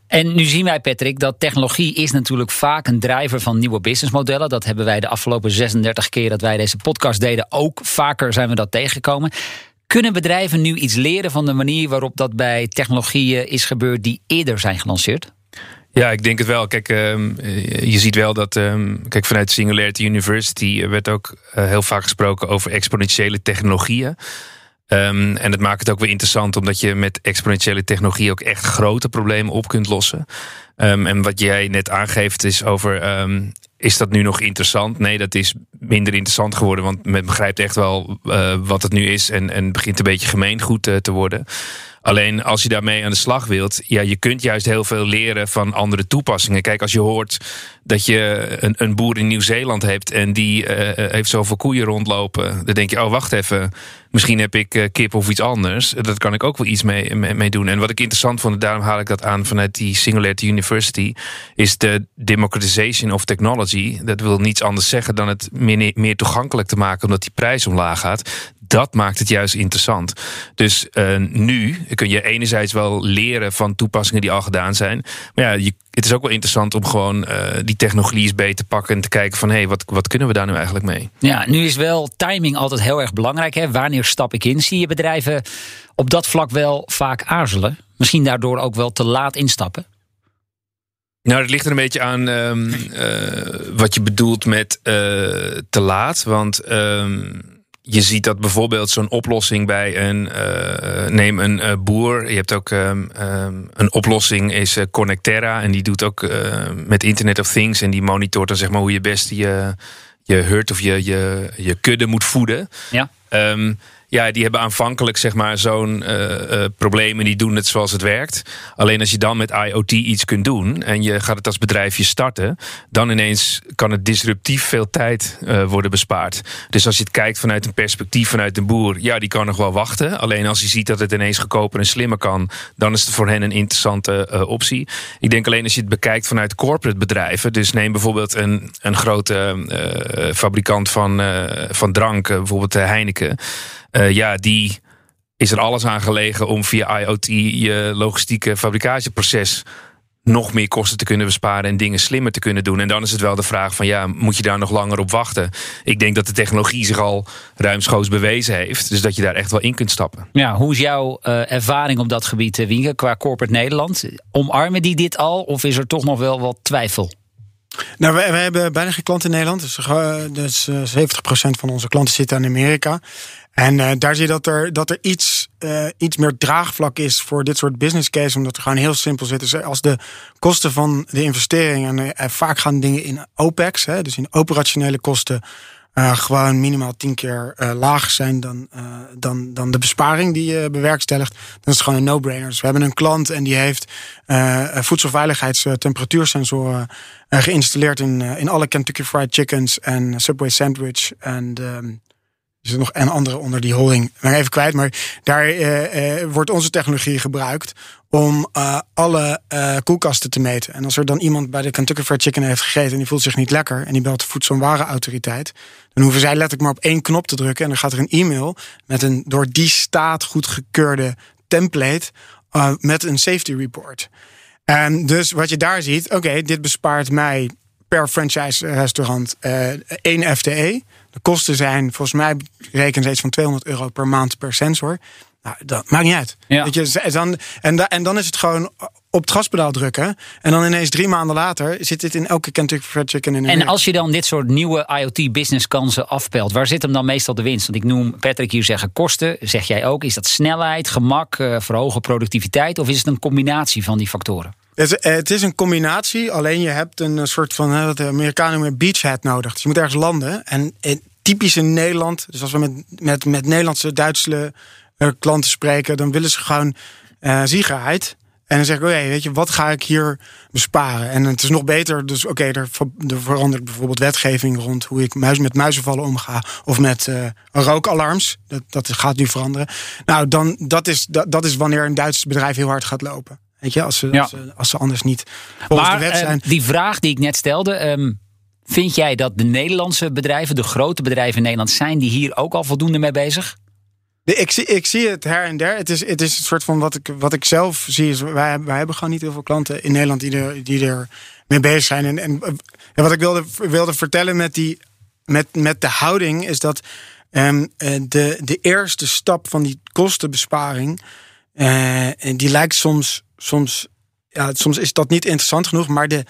En 0.06 0.34
nu 0.34 0.44
zien 0.44 0.64
wij, 0.64 0.80
Patrick, 0.80 1.18
dat 1.18 1.40
technologie 1.40 1.94
is 1.94 2.10
natuurlijk 2.10 2.50
vaak 2.50 2.86
een 2.86 3.00
drijver 3.00 3.40
van 3.40 3.58
nieuwe 3.58 3.80
businessmodellen. 3.80 4.48
Dat 4.48 4.64
hebben 4.64 4.84
wij 4.84 5.00
de 5.00 5.08
afgelopen 5.08 5.50
36 5.50 6.08
keer 6.08 6.28
dat 6.28 6.40
wij 6.40 6.56
deze 6.56 6.76
podcast 6.76 7.20
deden 7.20 7.46
ook 7.48 7.80
vaker 7.82 8.32
zijn 8.32 8.48
we 8.48 8.54
dat 8.54 8.70
tegengekomen. 8.70 9.30
Kunnen 9.86 10.12
bedrijven 10.12 10.60
nu 10.60 10.74
iets 10.74 10.94
leren 10.94 11.30
van 11.30 11.46
de 11.46 11.52
manier 11.52 11.88
waarop 11.88 12.16
dat 12.16 12.36
bij 12.36 12.68
technologieën 12.68 13.48
is 13.48 13.64
gebeurd 13.64 14.02
die 14.02 14.22
eerder 14.26 14.58
zijn 14.58 14.78
gelanceerd? 14.78 15.32
Ja, 15.92 16.10
ik 16.10 16.22
denk 16.22 16.38
het 16.38 16.46
wel. 16.46 16.66
Kijk, 16.66 16.88
um, 16.88 17.36
je 17.82 17.98
ziet 17.98 18.14
wel 18.14 18.34
dat. 18.34 18.56
Um, 18.56 19.08
kijk, 19.08 19.24
vanuit 19.24 19.50
Singularity 19.50 20.04
University 20.04 20.86
werd 20.86 21.08
ook 21.08 21.34
uh, 21.54 21.64
heel 21.66 21.82
vaak 21.82 22.02
gesproken 22.02 22.48
over 22.48 22.70
exponentiële 22.70 23.42
technologieën. 23.42 24.16
Um, 24.88 25.36
en 25.36 25.50
dat 25.50 25.60
maakt 25.60 25.80
het 25.80 25.90
ook 25.90 25.98
weer 25.98 26.08
interessant, 26.08 26.56
omdat 26.56 26.80
je 26.80 26.94
met 26.94 27.20
exponentiële 27.22 27.84
technologie 27.84 28.30
ook 28.30 28.40
echt 28.40 28.64
grote 28.64 29.08
problemen 29.08 29.52
op 29.52 29.68
kunt 29.68 29.88
lossen. 29.88 30.26
En 30.82 31.22
wat 31.22 31.40
jij 31.40 31.68
net 31.68 31.90
aangeeft 31.90 32.44
is 32.44 32.64
over. 32.64 33.02
is 33.76 33.96
dat 33.96 34.10
nu 34.10 34.22
nog 34.22 34.40
interessant? 34.40 34.98
Nee, 34.98 35.18
dat 35.18 35.34
is 35.34 35.54
minder 35.78 36.14
interessant 36.14 36.54
geworden. 36.54 36.84
Want 36.84 37.06
men 37.06 37.26
begrijpt 37.26 37.58
echt 37.58 37.74
wel 37.74 38.18
uh, 38.24 38.54
wat 38.60 38.82
het 38.82 38.92
nu 38.92 39.06
is. 39.06 39.30
En, 39.30 39.50
en 39.50 39.72
begint 39.72 39.98
een 39.98 40.04
beetje 40.04 40.28
gemeengoed 40.28 40.86
uh, 40.86 40.96
te 40.96 41.10
worden. 41.10 41.44
Alleen 42.02 42.42
als 42.42 42.62
je 42.62 42.68
daarmee 42.68 43.04
aan 43.04 43.10
de 43.10 43.16
slag 43.16 43.46
wilt, 43.46 43.80
ja, 43.86 44.00
je 44.00 44.16
kunt 44.16 44.42
juist 44.42 44.66
heel 44.66 44.84
veel 44.84 45.06
leren 45.06 45.48
van 45.48 45.72
andere 45.72 46.06
toepassingen. 46.06 46.62
Kijk, 46.62 46.82
als 46.82 46.92
je 46.92 47.00
hoort 47.00 47.38
dat 47.84 48.06
je 48.06 48.46
een, 48.60 48.74
een 48.76 48.94
boer 48.94 49.18
in 49.18 49.26
Nieuw-Zeeland 49.26 49.82
hebt 49.82 50.10
en 50.10 50.32
die 50.32 50.62
uh, 50.62 50.90
heeft 51.10 51.28
zoveel 51.28 51.56
koeien 51.56 51.84
rondlopen, 51.84 52.64
dan 52.64 52.74
denk 52.74 52.90
je, 52.90 53.02
oh 53.02 53.10
wacht 53.10 53.32
even, 53.32 53.70
misschien 54.10 54.38
heb 54.38 54.54
ik 54.54 54.88
kip 54.92 55.14
of 55.14 55.28
iets 55.28 55.40
anders. 55.40 55.94
Dat 56.00 56.18
kan 56.18 56.34
ik 56.34 56.42
ook 56.42 56.56
wel 56.56 56.66
iets 56.66 56.82
mee, 56.82 57.50
doen. 57.50 57.68
En 57.68 57.78
wat 57.78 57.90
ik 57.90 58.00
interessant 58.00 58.40
vond, 58.40 58.60
daarom 58.60 58.82
haal 58.82 59.00
ik 59.00 59.06
dat 59.06 59.24
aan 59.24 59.46
vanuit 59.46 59.74
die 59.74 59.96
Singularity 59.96 60.46
Is 61.54 61.78
de 61.78 62.06
democratization 62.14 63.12
of 63.12 63.24
technology. 63.24 63.98
Dat 64.02 64.20
wil 64.20 64.38
niets 64.38 64.62
anders 64.62 64.88
zeggen 64.88 65.14
dan 65.14 65.28
het 65.28 65.48
meer, 65.52 66.16
toegankelijk 66.16 66.68
te 66.68 66.76
maken, 66.76 67.04
omdat 67.04 67.20
die 67.20 67.32
prijs 67.34 67.66
omlaag 67.66 68.00
gaat 68.00 68.30
dat 68.72 68.94
maakt 68.94 69.18
het 69.18 69.28
juist 69.28 69.54
interessant. 69.54 70.12
Dus 70.54 70.86
uh, 70.92 71.16
nu 71.16 71.84
kun 71.94 72.08
je 72.08 72.24
enerzijds 72.24 72.72
wel 72.72 73.04
leren 73.04 73.52
van 73.52 73.74
toepassingen 73.74 74.20
die 74.20 74.30
al 74.30 74.42
gedaan 74.42 74.74
zijn. 74.74 75.04
Maar 75.34 75.58
ja, 75.58 75.70
het 75.90 76.04
is 76.04 76.12
ook 76.12 76.22
wel 76.22 76.30
interessant 76.30 76.74
om 76.74 76.84
gewoon 76.84 77.24
uh, 77.28 77.36
die 77.64 77.76
technologie 77.76 78.22
eens 78.22 78.34
beter 78.34 78.54
te 78.54 78.64
pakken 78.64 78.94
en 78.94 79.00
te 79.00 79.08
kijken 79.08 79.38
van 79.38 79.48
hé, 79.48 79.54
hey, 79.54 79.68
wat, 79.68 79.84
wat 79.86 80.08
kunnen 80.08 80.28
we 80.28 80.34
daar 80.34 80.46
nu 80.46 80.54
eigenlijk 80.54 80.84
mee? 80.84 81.10
Ja, 81.18 81.44
nu 81.46 81.64
is 81.64 81.76
wel 81.76 82.08
timing 82.16 82.56
altijd 82.56 82.80
heel 82.80 83.00
erg 83.00 83.12
belangrijk. 83.12 83.54
Hè? 83.54 83.70
Wanneer 83.70 84.04
stap 84.04 84.34
ik 84.34 84.44
in? 84.44 84.60
Zie 84.60 84.78
je 84.78 84.86
bedrijven 84.86 85.42
op 85.94 86.10
dat 86.10 86.26
vlak 86.26 86.50
wel 86.50 86.82
vaak 86.86 87.24
aarzelen? 87.24 87.78
Misschien 87.96 88.24
daardoor 88.24 88.58
ook 88.58 88.74
wel 88.74 88.92
te 88.92 89.04
laat 89.04 89.36
instappen? 89.36 89.86
Nou, 91.22 91.40
het 91.40 91.50
ligt 91.50 91.64
er 91.64 91.70
een 91.70 91.76
beetje 91.76 92.00
aan 92.00 92.28
um, 92.28 92.74
wat 93.76 93.94
je 93.94 94.00
bedoelt 94.00 94.44
met 94.44 94.80
uh, 94.82 94.94
te 95.70 95.80
laat. 95.80 96.22
Want 96.22 96.70
um, 96.72 97.40
je 97.82 98.00
ziet 98.00 98.24
dat 98.24 98.40
bijvoorbeeld 98.40 98.90
zo'n 98.90 99.10
oplossing 99.10 99.66
bij 99.66 100.08
een. 100.08 100.28
Uh, 100.36 101.06
neem 101.06 101.38
een 101.38 101.84
boer. 101.84 102.30
Je 102.30 102.36
hebt 102.36 102.52
ook 102.52 102.70
um, 102.70 103.10
een 103.72 103.92
oplossing, 103.92 104.54
is 104.54 104.78
Connecterra. 104.90 105.62
En 105.62 105.72
die 105.72 105.82
doet 105.82 106.02
ook 106.02 106.26
met 106.86 107.04
Internet 107.04 107.38
of 107.38 107.52
Things. 107.52 107.80
En 107.80 107.90
die 107.90 108.02
monitort 108.02 108.48
dan 108.48 108.56
zeg 108.56 108.70
maar 108.70 108.80
hoe 108.80 108.92
je 108.92 109.00
best 109.00 109.30
je, 109.30 109.74
je 110.22 110.34
hurt 110.34 110.70
of 110.70 110.80
je, 110.80 111.04
je, 111.04 111.50
je 111.56 111.74
kudde 111.74 112.06
moet 112.06 112.24
voeden. 112.24 112.68
Ja. 112.90 113.10
Ja, 114.12 114.30
die 114.30 114.42
hebben 114.42 114.60
aanvankelijk 114.60 115.16
zeg 115.16 115.34
maar 115.34 115.58
zo'n 115.58 116.02
uh, 116.02 116.64
probleem 116.76 117.18
en 117.18 117.24
die 117.24 117.36
doen 117.36 117.56
het 117.56 117.66
zoals 117.66 117.92
het 117.92 118.02
werkt. 118.02 118.42
Alleen 118.76 119.00
als 119.00 119.10
je 119.10 119.18
dan 119.18 119.36
met 119.36 119.50
IoT 119.50 119.92
iets 119.92 120.24
kunt 120.24 120.44
doen 120.44 120.82
en 120.82 121.02
je 121.02 121.20
gaat 121.20 121.36
het 121.36 121.46
als 121.46 121.58
bedrijfje 121.58 122.04
starten, 122.04 122.56
dan 122.90 123.10
ineens 123.10 123.60
kan 123.74 123.90
het 123.90 124.04
disruptief 124.04 124.62
veel 124.62 124.90
tijd 124.90 125.38
uh, 125.42 125.64
worden 125.64 125.90
bespaard. 125.90 126.40
Dus 126.70 126.86
als 126.86 126.96
je 126.96 127.02
het 127.02 127.12
kijkt 127.12 127.38
vanuit 127.38 127.66
een 127.66 127.74
perspectief 127.74 128.28
vanuit 128.28 128.58
een 128.58 128.66
boer, 128.66 128.96
ja, 128.98 129.18
die 129.18 129.28
kan 129.28 129.46
nog 129.46 129.56
wel 129.56 129.72
wachten. 129.72 130.18
Alleen 130.20 130.46
als 130.46 130.60
hij 130.60 130.68
ziet 130.68 130.86
dat 130.86 130.98
het 130.98 131.12
ineens 131.12 131.38
goedkoper 131.38 131.78
en 131.78 131.86
slimmer 131.86 132.18
kan, 132.18 132.50
dan 132.76 132.92
is 132.92 133.04
het 133.04 133.14
voor 133.14 133.28
hen 133.28 133.42
een 133.42 133.52
interessante 133.52 134.44
optie. 134.48 134.88
Ik 135.20 135.30
denk 135.30 135.46
alleen 135.46 135.64
als 135.64 135.74
je 135.74 135.80
het 135.80 135.88
bekijkt 135.88 136.26
vanuit 136.26 136.54
corporate 136.54 136.98
bedrijven, 136.98 137.52
dus 137.52 137.72
neem 137.72 137.92
bijvoorbeeld 137.92 138.34
een, 138.34 138.70
een 138.80 138.96
grote 138.96 139.56
fabrikant 140.34 140.88
van, 140.88 141.22
van 141.70 141.92
drank, 141.92 142.28
bijvoorbeeld 142.28 142.72
Heineken. 142.72 143.36
Uh, 143.92 144.10
ja, 144.10 144.36
die 144.36 144.78
is 145.36 145.50
er 145.50 145.60
alles 145.60 145.86
aan 145.86 146.00
gelegen 146.00 146.46
om 146.46 146.64
via 146.64 147.00
IoT 147.00 147.26
je 147.26 147.92
logistieke 147.94 148.56
fabricatieproces 148.56 149.62
nog 150.24 150.52
meer 150.52 150.68
kosten 150.68 150.98
te 150.98 151.04
kunnen 151.04 151.26
besparen 151.26 151.70
en 151.70 151.76
dingen 151.76 151.98
slimmer 151.98 152.32
te 152.32 152.38
kunnen 152.38 152.64
doen. 152.64 152.80
En 152.80 152.88
dan 152.88 153.02
is 153.02 153.10
het 153.10 153.20
wel 153.20 153.34
de 153.34 153.42
vraag 153.42 153.74
van 153.74 153.86
ja, 153.86 154.06
moet 154.06 154.36
je 154.36 154.42
daar 154.42 154.58
nog 154.58 154.70
langer 154.70 154.98
op 154.98 155.10
wachten? 155.10 155.50
Ik 155.84 155.98
denk 155.98 156.14
dat 156.14 156.26
de 156.26 156.32
technologie 156.32 156.86
zich 156.86 156.98
al 156.98 157.26
ruimschoots 157.56 158.08
bewezen 158.08 158.54
heeft. 158.54 158.88
Dus 158.88 159.00
dat 159.00 159.16
je 159.16 159.22
daar 159.22 159.34
echt 159.34 159.50
wel 159.50 159.60
in 159.60 159.74
kunt 159.74 159.90
stappen. 159.90 160.28
Ja, 160.32 160.54
hoe 160.54 160.72
is 160.72 160.78
jouw 160.78 161.18
uh, 161.22 161.52
ervaring 161.52 161.98
op 161.98 162.08
dat 162.08 162.24
gebied, 162.24 162.58
eh, 162.58 162.66
Wienke, 162.66 162.94
qua 162.94 163.16
corporate 163.16 163.52
Nederland? 163.52 164.04
Omarmen 164.30 164.82
die 164.82 164.96
dit 164.96 165.16
al 165.16 165.42
of 165.42 165.64
is 165.64 165.76
er 165.76 165.86
toch 165.86 166.04
nog 166.04 166.18
wel 166.18 166.40
wat 166.40 166.58
twijfel? 166.62 167.10
Nou, 167.98 168.14
wij, 168.14 168.32
wij 168.32 168.42
hebben 168.42 168.72
bijna 168.72 168.90
geen 168.90 169.02
klanten 169.02 169.30
in 169.30 169.36
Nederland. 169.36 169.60
Dus, 169.60 169.86
uh, 169.86 170.16
dus 170.32 170.68
uh, 170.68 170.82
70% 170.82 171.50
van 171.58 171.68
onze 171.68 171.88
klanten 171.88 172.14
zitten 172.14 172.36
in 172.36 172.48
Amerika. 172.48 173.00
En 173.52 173.78
uh, 173.78 173.90
daar 173.98 174.14
zie 174.14 174.26
je 174.26 174.30
dat 174.30 174.46
er, 174.46 174.72
dat 174.72 174.90
er 174.90 174.98
iets, 175.00 175.48
uh, 175.58 175.86
iets 175.96 176.16
meer 176.16 176.38
draagvlak 176.38 176.98
is 176.98 177.22
voor 177.22 177.44
dit 177.44 177.58
soort 177.58 177.78
business 177.78 178.10
case. 178.10 178.36
Omdat 178.36 178.56
er 178.56 178.62
gewoon 178.62 178.78
heel 178.78 178.94
simpel 178.94 179.26
zit. 179.26 179.40
Dus 179.40 179.62
als 179.62 179.80
de 179.80 179.98
kosten 180.38 180.72
van 180.72 181.06
de 181.10 181.22
investering. 181.22 181.86
En 181.86 181.98
uh, 181.98 182.10
vaak 182.28 182.58
gaan 182.58 182.80
dingen 182.80 183.04
in 183.04 183.26
OPEX, 183.34 183.84
hè, 183.84 184.02
dus 184.02 184.16
in 184.16 184.26
operationele 184.30 184.98
kosten. 184.98 185.42
gewoon 185.94 186.60
minimaal 186.60 186.96
tien 186.96 187.14
keer 187.14 187.54
lager 187.74 188.10
zijn 188.10 188.40
dan, 188.40 188.68
dan, 189.18 189.54
dan 189.54 189.70
de 189.70 189.78
besparing 189.78 190.34
die 190.34 190.52
je 190.52 190.70
bewerkstelligt. 190.70 191.32
Dan 191.32 191.40
is 191.64 191.74
het 191.74 191.82
gewoon 191.82 191.98
een 191.98 192.04
no-brainer. 192.04 192.48
Dus 192.48 192.60
we 192.60 192.66
hebben 192.66 192.84
een 192.84 192.92
klant 192.92 193.30
en 193.30 193.44
die 193.44 193.54
heeft 193.54 193.92
voedselveiligheidstemperatuursensoren 194.74 196.86
geïnstalleerd 197.28 198.00
in, 198.00 198.20
in 198.20 198.48
alle 198.48 198.66
Kentucky 198.66 199.02
Fried 199.02 199.34
Chickens 199.34 199.80
en 199.80 200.20
Subway 200.20 200.48
Sandwich 200.48 201.12
en 201.18 201.54
ehm, 201.54 201.90
er 202.62 202.68
zit 202.68 202.78
nog 202.78 202.90
een 202.92 203.08
andere 203.08 203.38
onder 203.38 203.60
die 203.60 203.74
holding. 203.74 204.12
Maar 204.20 204.32
even 204.32 204.50
kwijt. 204.50 204.74
Maar 204.74 204.92
daar 205.22 205.48
uh, 205.48 206.20
uh, 206.20 206.32
wordt 206.32 206.50
onze 206.50 206.70
technologie 206.70 207.18
gebruikt 207.18 207.72
om 208.10 208.48
uh, 208.56 208.80
alle 208.94 209.40
koelkasten 209.82 210.30
te 210.30 210.40
meten. 210.40 210.74
En 210.74 210.84
als 210.84 210.96
er 210.96 211.04
dan 211.04 211.18
iemand 211.18 211.50
bij 211.50 211.62
de 211.62 211.70
Kentucky 211.70 212.02
Fried 212.02 212.22
Chicken 212.22 212.42
heeft 212.42 212.60
gegeten 212.60 212.90
en 212.90 212.96
die 212.96 213.06
voelt 213.06 213.22
zich 213.22 213.36
niet 213.36 213.50
lekker 213.50 213.86
en 213.86 213.92
die 213.92 214.02
belt 214.02 214.20
de 214.20 214.26
Voedsel- 214.26 214.54
en 214.54 214.60
Warenautoriteit, 214.60 215.52
dan 215.92 216.02
hoeven 216.02 216.20
zij 216.20 216.30
letterlijk 216.30 216.62
maar 216.62 216.70
op 216.70 216.78
één 216.78 217.02
knop 217.02 217.26
te 217.26 217.36
drukken 217.36 217.64
en 217.64 217.70
dan 217.70 217.78
gaat 217.78 217.92
er 217.92 217.98
een 217.98 218.08
e-mail 218.08 218.56
met 218.86 219.02
een 219.02 219.24
door 219.26 219.46
die 219.50 219.68
staat 219.68 220.24
goedgekeurde 220.24 221.16
template 221.48 222.10
met 222.78 223.04
een 223.04 223.18
safety 223.18 223.54
report. 223.54 224.08
En 224.64 225.06
dus 225.06 225.32
wat 225.32 225.48
je 225.48 225.56
daar 225.56 225.82
ziet, 225.82 226.10
oké, 226.10 226.42
dit 226.42 226.60
bespaart 226.60 227.10
mij 227.10 227.50
per 227.88 228.08
franchise 228.08 228.66
restaurant 228.66 229.36
één 230.02 230.36
FTE. 230.36 230.82
De 231.12 231.20
kosten 231.22 231.56
zijn, 231.56 231.92
volgens 231.92 232.12
mij 232.12 232.36
rekenen 232.72 233.04
ze 233.04 233.10
iets 233.10 233.20
van 233.20 233.30
200 233.30 233.66
euro 233.66 233.88
per 233.88 234.08
maand 234.08 234.38
per 234.38 234.52
sensor. 234.52 234.98
Nou, 235.42 235.56
dat 235.64 235.90
maakt 235.90 236.04
niet 236.04 236.14
uit. 236.14 236.36
Ja. 236.46 236.64
Weet 236.64 236.74
je, 236.74 237.10
dan, 237.10 237.38
en, 237.60 237.76
da, 237.76 237.88
en 237.88 238.02
dan 238.02 238.18
is 238.18 238.26
het 238.26 238.36
gewoon 238.36 238.70
op 239.14 239.20
het 239.20 239.30
gaspedaal 239.30 239.70
drukken. 239.70 240.16
En 240.40 240.50
dan 240.50 240.64
ineens 240.64 240.90
drie 240.90 241.08
maanden 241.08 241.36
later 241.36 241.76
zit 241.80 242.00
dit 242.00 242.14
in 242.14 242.26
elke 242.26 242.50
Kentucky 242.50 242.86
Fried 242.86 243.10
Chicken. 243.10 243.34
In 243.34 243.48
en 243.48 243.66
als 243.66 243.84
je 243.84 243.92
dan 243.92 244.12
dit 244.12 244.24
soort 244.24 244.48
nieuwe 244.48 244.86
IoT-business 244.86 245.68
kansen 245.68 246.08
afpelt, 246.08 246.52
waar 246.52 246.66
zit 246.66 246.82
hem 246.82 246.92
dan 246.92 247.04
meestal 247.04 247.34
de 247.34 247.42
winst? 247.42 247.66
Want 247.66 247.84
ik 247.84 247.90
noem 247.90 248.18
Patrick 248.18 248.52
hier 248.52 248.64
zeggen 248.64 248.92
kosten. 248.92 249.36
Zeg 249.40 249.66
jij 249.66 249.86
ook, 249.86 250.04
is 250.04 250.14
dat 250.14 250.26
snelheid, 250.26 250.88
gemak, 250.88 251.38
uh, 251.38 251.60
verhogen 251.60 252.00
productiviteit? 252.00 252.78
Of 252.78 252.88
is 252.88 252.98
het 252.98 253.06
een 253.06 253.18
combinatie 253.18 253.84
van 253.84 253.98
die 253.98 254.08
factoren? 254.08 254.54
Het, 254.74 254.96
het, 255.00 255.30
is 255.30 255.42
een 255.42 255.54
combinatie, 255.54 256.30
alleen 256.30 256.60
je 256.60 256.68
hebt 256.68 257.00
een 257.00 257.26
soort 257.26 257.54
van, 257.54 257.84
wat 257.84 257.96
de 257.96 258.06
Amerikanen 258.06 258.52
noemen, 258.52 258.78
beachhead 258.78 259.22
nodig. 259.22 259.52
Dus 259.52 259.62
je 259.62 259.68
moet 259.68 259.76
ergens 259.76 259.94
landen. 259.94 260.44
En, 260.44 260.74
typisch 261.22 261.56
in 261.56 261.72
Nederland, 261.72 262.26
dus 262.30 262.42
als 262.42 262.52
we 262.52 262.58
met, 262.58 262.72
met, 262.88 263.24
met 263.24 263.46
Nederlandse, 263.46 263.92
Duitse 263.92 264.52
klanten 265.18 265.50
spreken, 265.50 265.96
dan 265.96 266.12
willen 266.12 266.30
ze 266.30 266.38
gewoon 266.38 266.74
uh, 267.20 267.42
ziegerheid. 267.44 268.16
En 268.52 268.58
dan 268.58 268.66
zeg 268.66 268.76
ik, 268.76 268.82
oké, 268.82 268.92
okay, 268.92 269.08
weet 269.08 269.22
je, 269.22 269.32
wat 269.32 269.50
ga 269.50 269.70
ik 269.70 269.82
hier 269.82 270.18
besparen? 270.50 271.10
En 271.10 271.24
het 271.24 271.42
is 271.42 271.48
nog 271.48 271.64
beter, 271.64 272.06
dus 272.06 272.24
oké, 272.24 272.30
okay, 272.30 272.62
er, 272.62 272.68
er, 273.08 273.20
verandert 273.20 273.64
bijvoorbeeld 273.64 273.98
wetgeving 273.98 274.58
rond 274.58 274.84
hoe 274.84 275.02
ik 275.02 275.14
muis, 275.14 275.38
met 275.38 275.54
muizenvallen 275.54 276.04
omga. 276.04 276.42
Of 276.64 276.78
met 276.78 277.06
uh, 277.06 277.26
rookalarms. 277.52 278.36
Dat, 278.48 278.62
dat 278.68 278.92
gaat 278.92 279.16
nu 279.16 279.26
veranderen. 279.26 279.66
Nou, 280.04 280.28
dan, 280.28 280.56
dat, 280.58 280.88
is, 280.88 281.06
dat, 281.06 281.32
dat 281.32 281.44
is 281.44 281.56
wanneer 281.56 281.84
een 281.84 281.94
Duits 281.94 282.24
bedrijf 282.24 282.56
heel 282.56 282.68
hard 282.68 282.84
gaat 282.84 283.02
lopen. 283.02 283.38
Weet 283.58 283.72
je, 283.72 283.82
als 283.82 283.98
ze, 283.98 284.08
ja. 284.12 284.20
als, 284.20 284.30
ze, 284.30 284.52
als, 284.56 284.68
ze, 284.68 284.76
anders 284.76 285.02
niet 285.02 285.22
volgens 285.68 285.88
maar, 285.88 285.98
de 285.98 286.04
wet 286.04 286.16
zijn. 286.16 286.40
Uh, 286.44 286.50
die 286.50 286.62
vraag 286.62 286.98
die 286.98 287.10
ik 287.10 287.18
net 287.18 287.36
stelde. 287.36 287.88
Um, 287.90 288.20
vind 288.64 288.94
jij 288.94 289.14
dat 289.14 289.38
de 289.38 289.44
Nederlandse 289.44 290.12
bedrijven, 290.12 290.54
de 290.54 290.62
grote 290.62 291.02
bedrijven 291.02 291.36
in 291.36 291.42
Nederland, 291.42 291.70
zijn 291.70 291.98
die 291.98 292.10
hier 292.10 292.36
ook 292.36 292.54
al 292.54 292.64
voldoende 292.64 292.98
mee 292.98 293.12
bezig? 293.12 293.56
Ik 294.24 294.50
zie, 294.50 294.64
ik 294.64 294.86
zie 294.86 295.08
het 295.08 295.24
her 295.24 295.44
en 295.44 295.56
der. 295.56 295.76
Het 295.76 295.90
is, 295.90 296.06
het 296.06 296.20
is 296.20 296.38
een 296.38 296.44
soort 296.44 296.64
van 296.64 296.78
wat 296.78 296.94
ik, 296.94 297.08
wat 297.18 297.32
ik 297.32 297.44
zelf 297.44 297.86
zie. 297.88 298.10
Is 298.10 298.20
wij, 298.20 298.60
wij 298.60 298.76
hebben 298.76 298.94
gewoon 298.94 299.10
niet 299.10 299.20
heel 299.20 299.32
veel 299.32 299.42
klanten 299.42 299.82
in 299.82 299.92
Nederland 299.92 300.20
die 300.20 300.36
er, 300.36 300.64
die 300.64 300.86
er 300.86 301.08
mee 301.46 301.60
bezig 301.60 301.84
zijn. 301.84 302.04
En, 302.04 302.18
en, 302.18 302.42
en 302.94 303.02
wat 303.02 303.12
ik 303.12 303.20
wilde, 303.20 303.44
wilde 303.56 303.94
vertellen 303.94 304.36
met, 304.36 304.54
die, 304.54 304.78
met, 305.24 305.46
met 305.54 305.80
de 305.80 305.88
houding 305.88 306.48
is 306.48 306.58
dat 306.58 306.80
um, 307.30 307.72
de, 308.08 308.38
de 308.40 308.58
eerste 308.60 309.08
stap 309.08 309.48
van 309.48 309.62
die 309.62 309.80
kostenbesparing. 309.92 311.02
Uh, 311.54 312.08
die 312.36 312.50
lijkt 312.50 312.74
soms 312.74 313.22
soms, 313.42 313.86
ja, 314.28 314.50
soms 314.52 314.78
is 314.78 314.92
dat 314.92 315.10
niet 315.10 315.24
interessant 315.24 315.66
genoeg, 315.66 315.88
maar 315.88 316.08
de, 316.08 316.24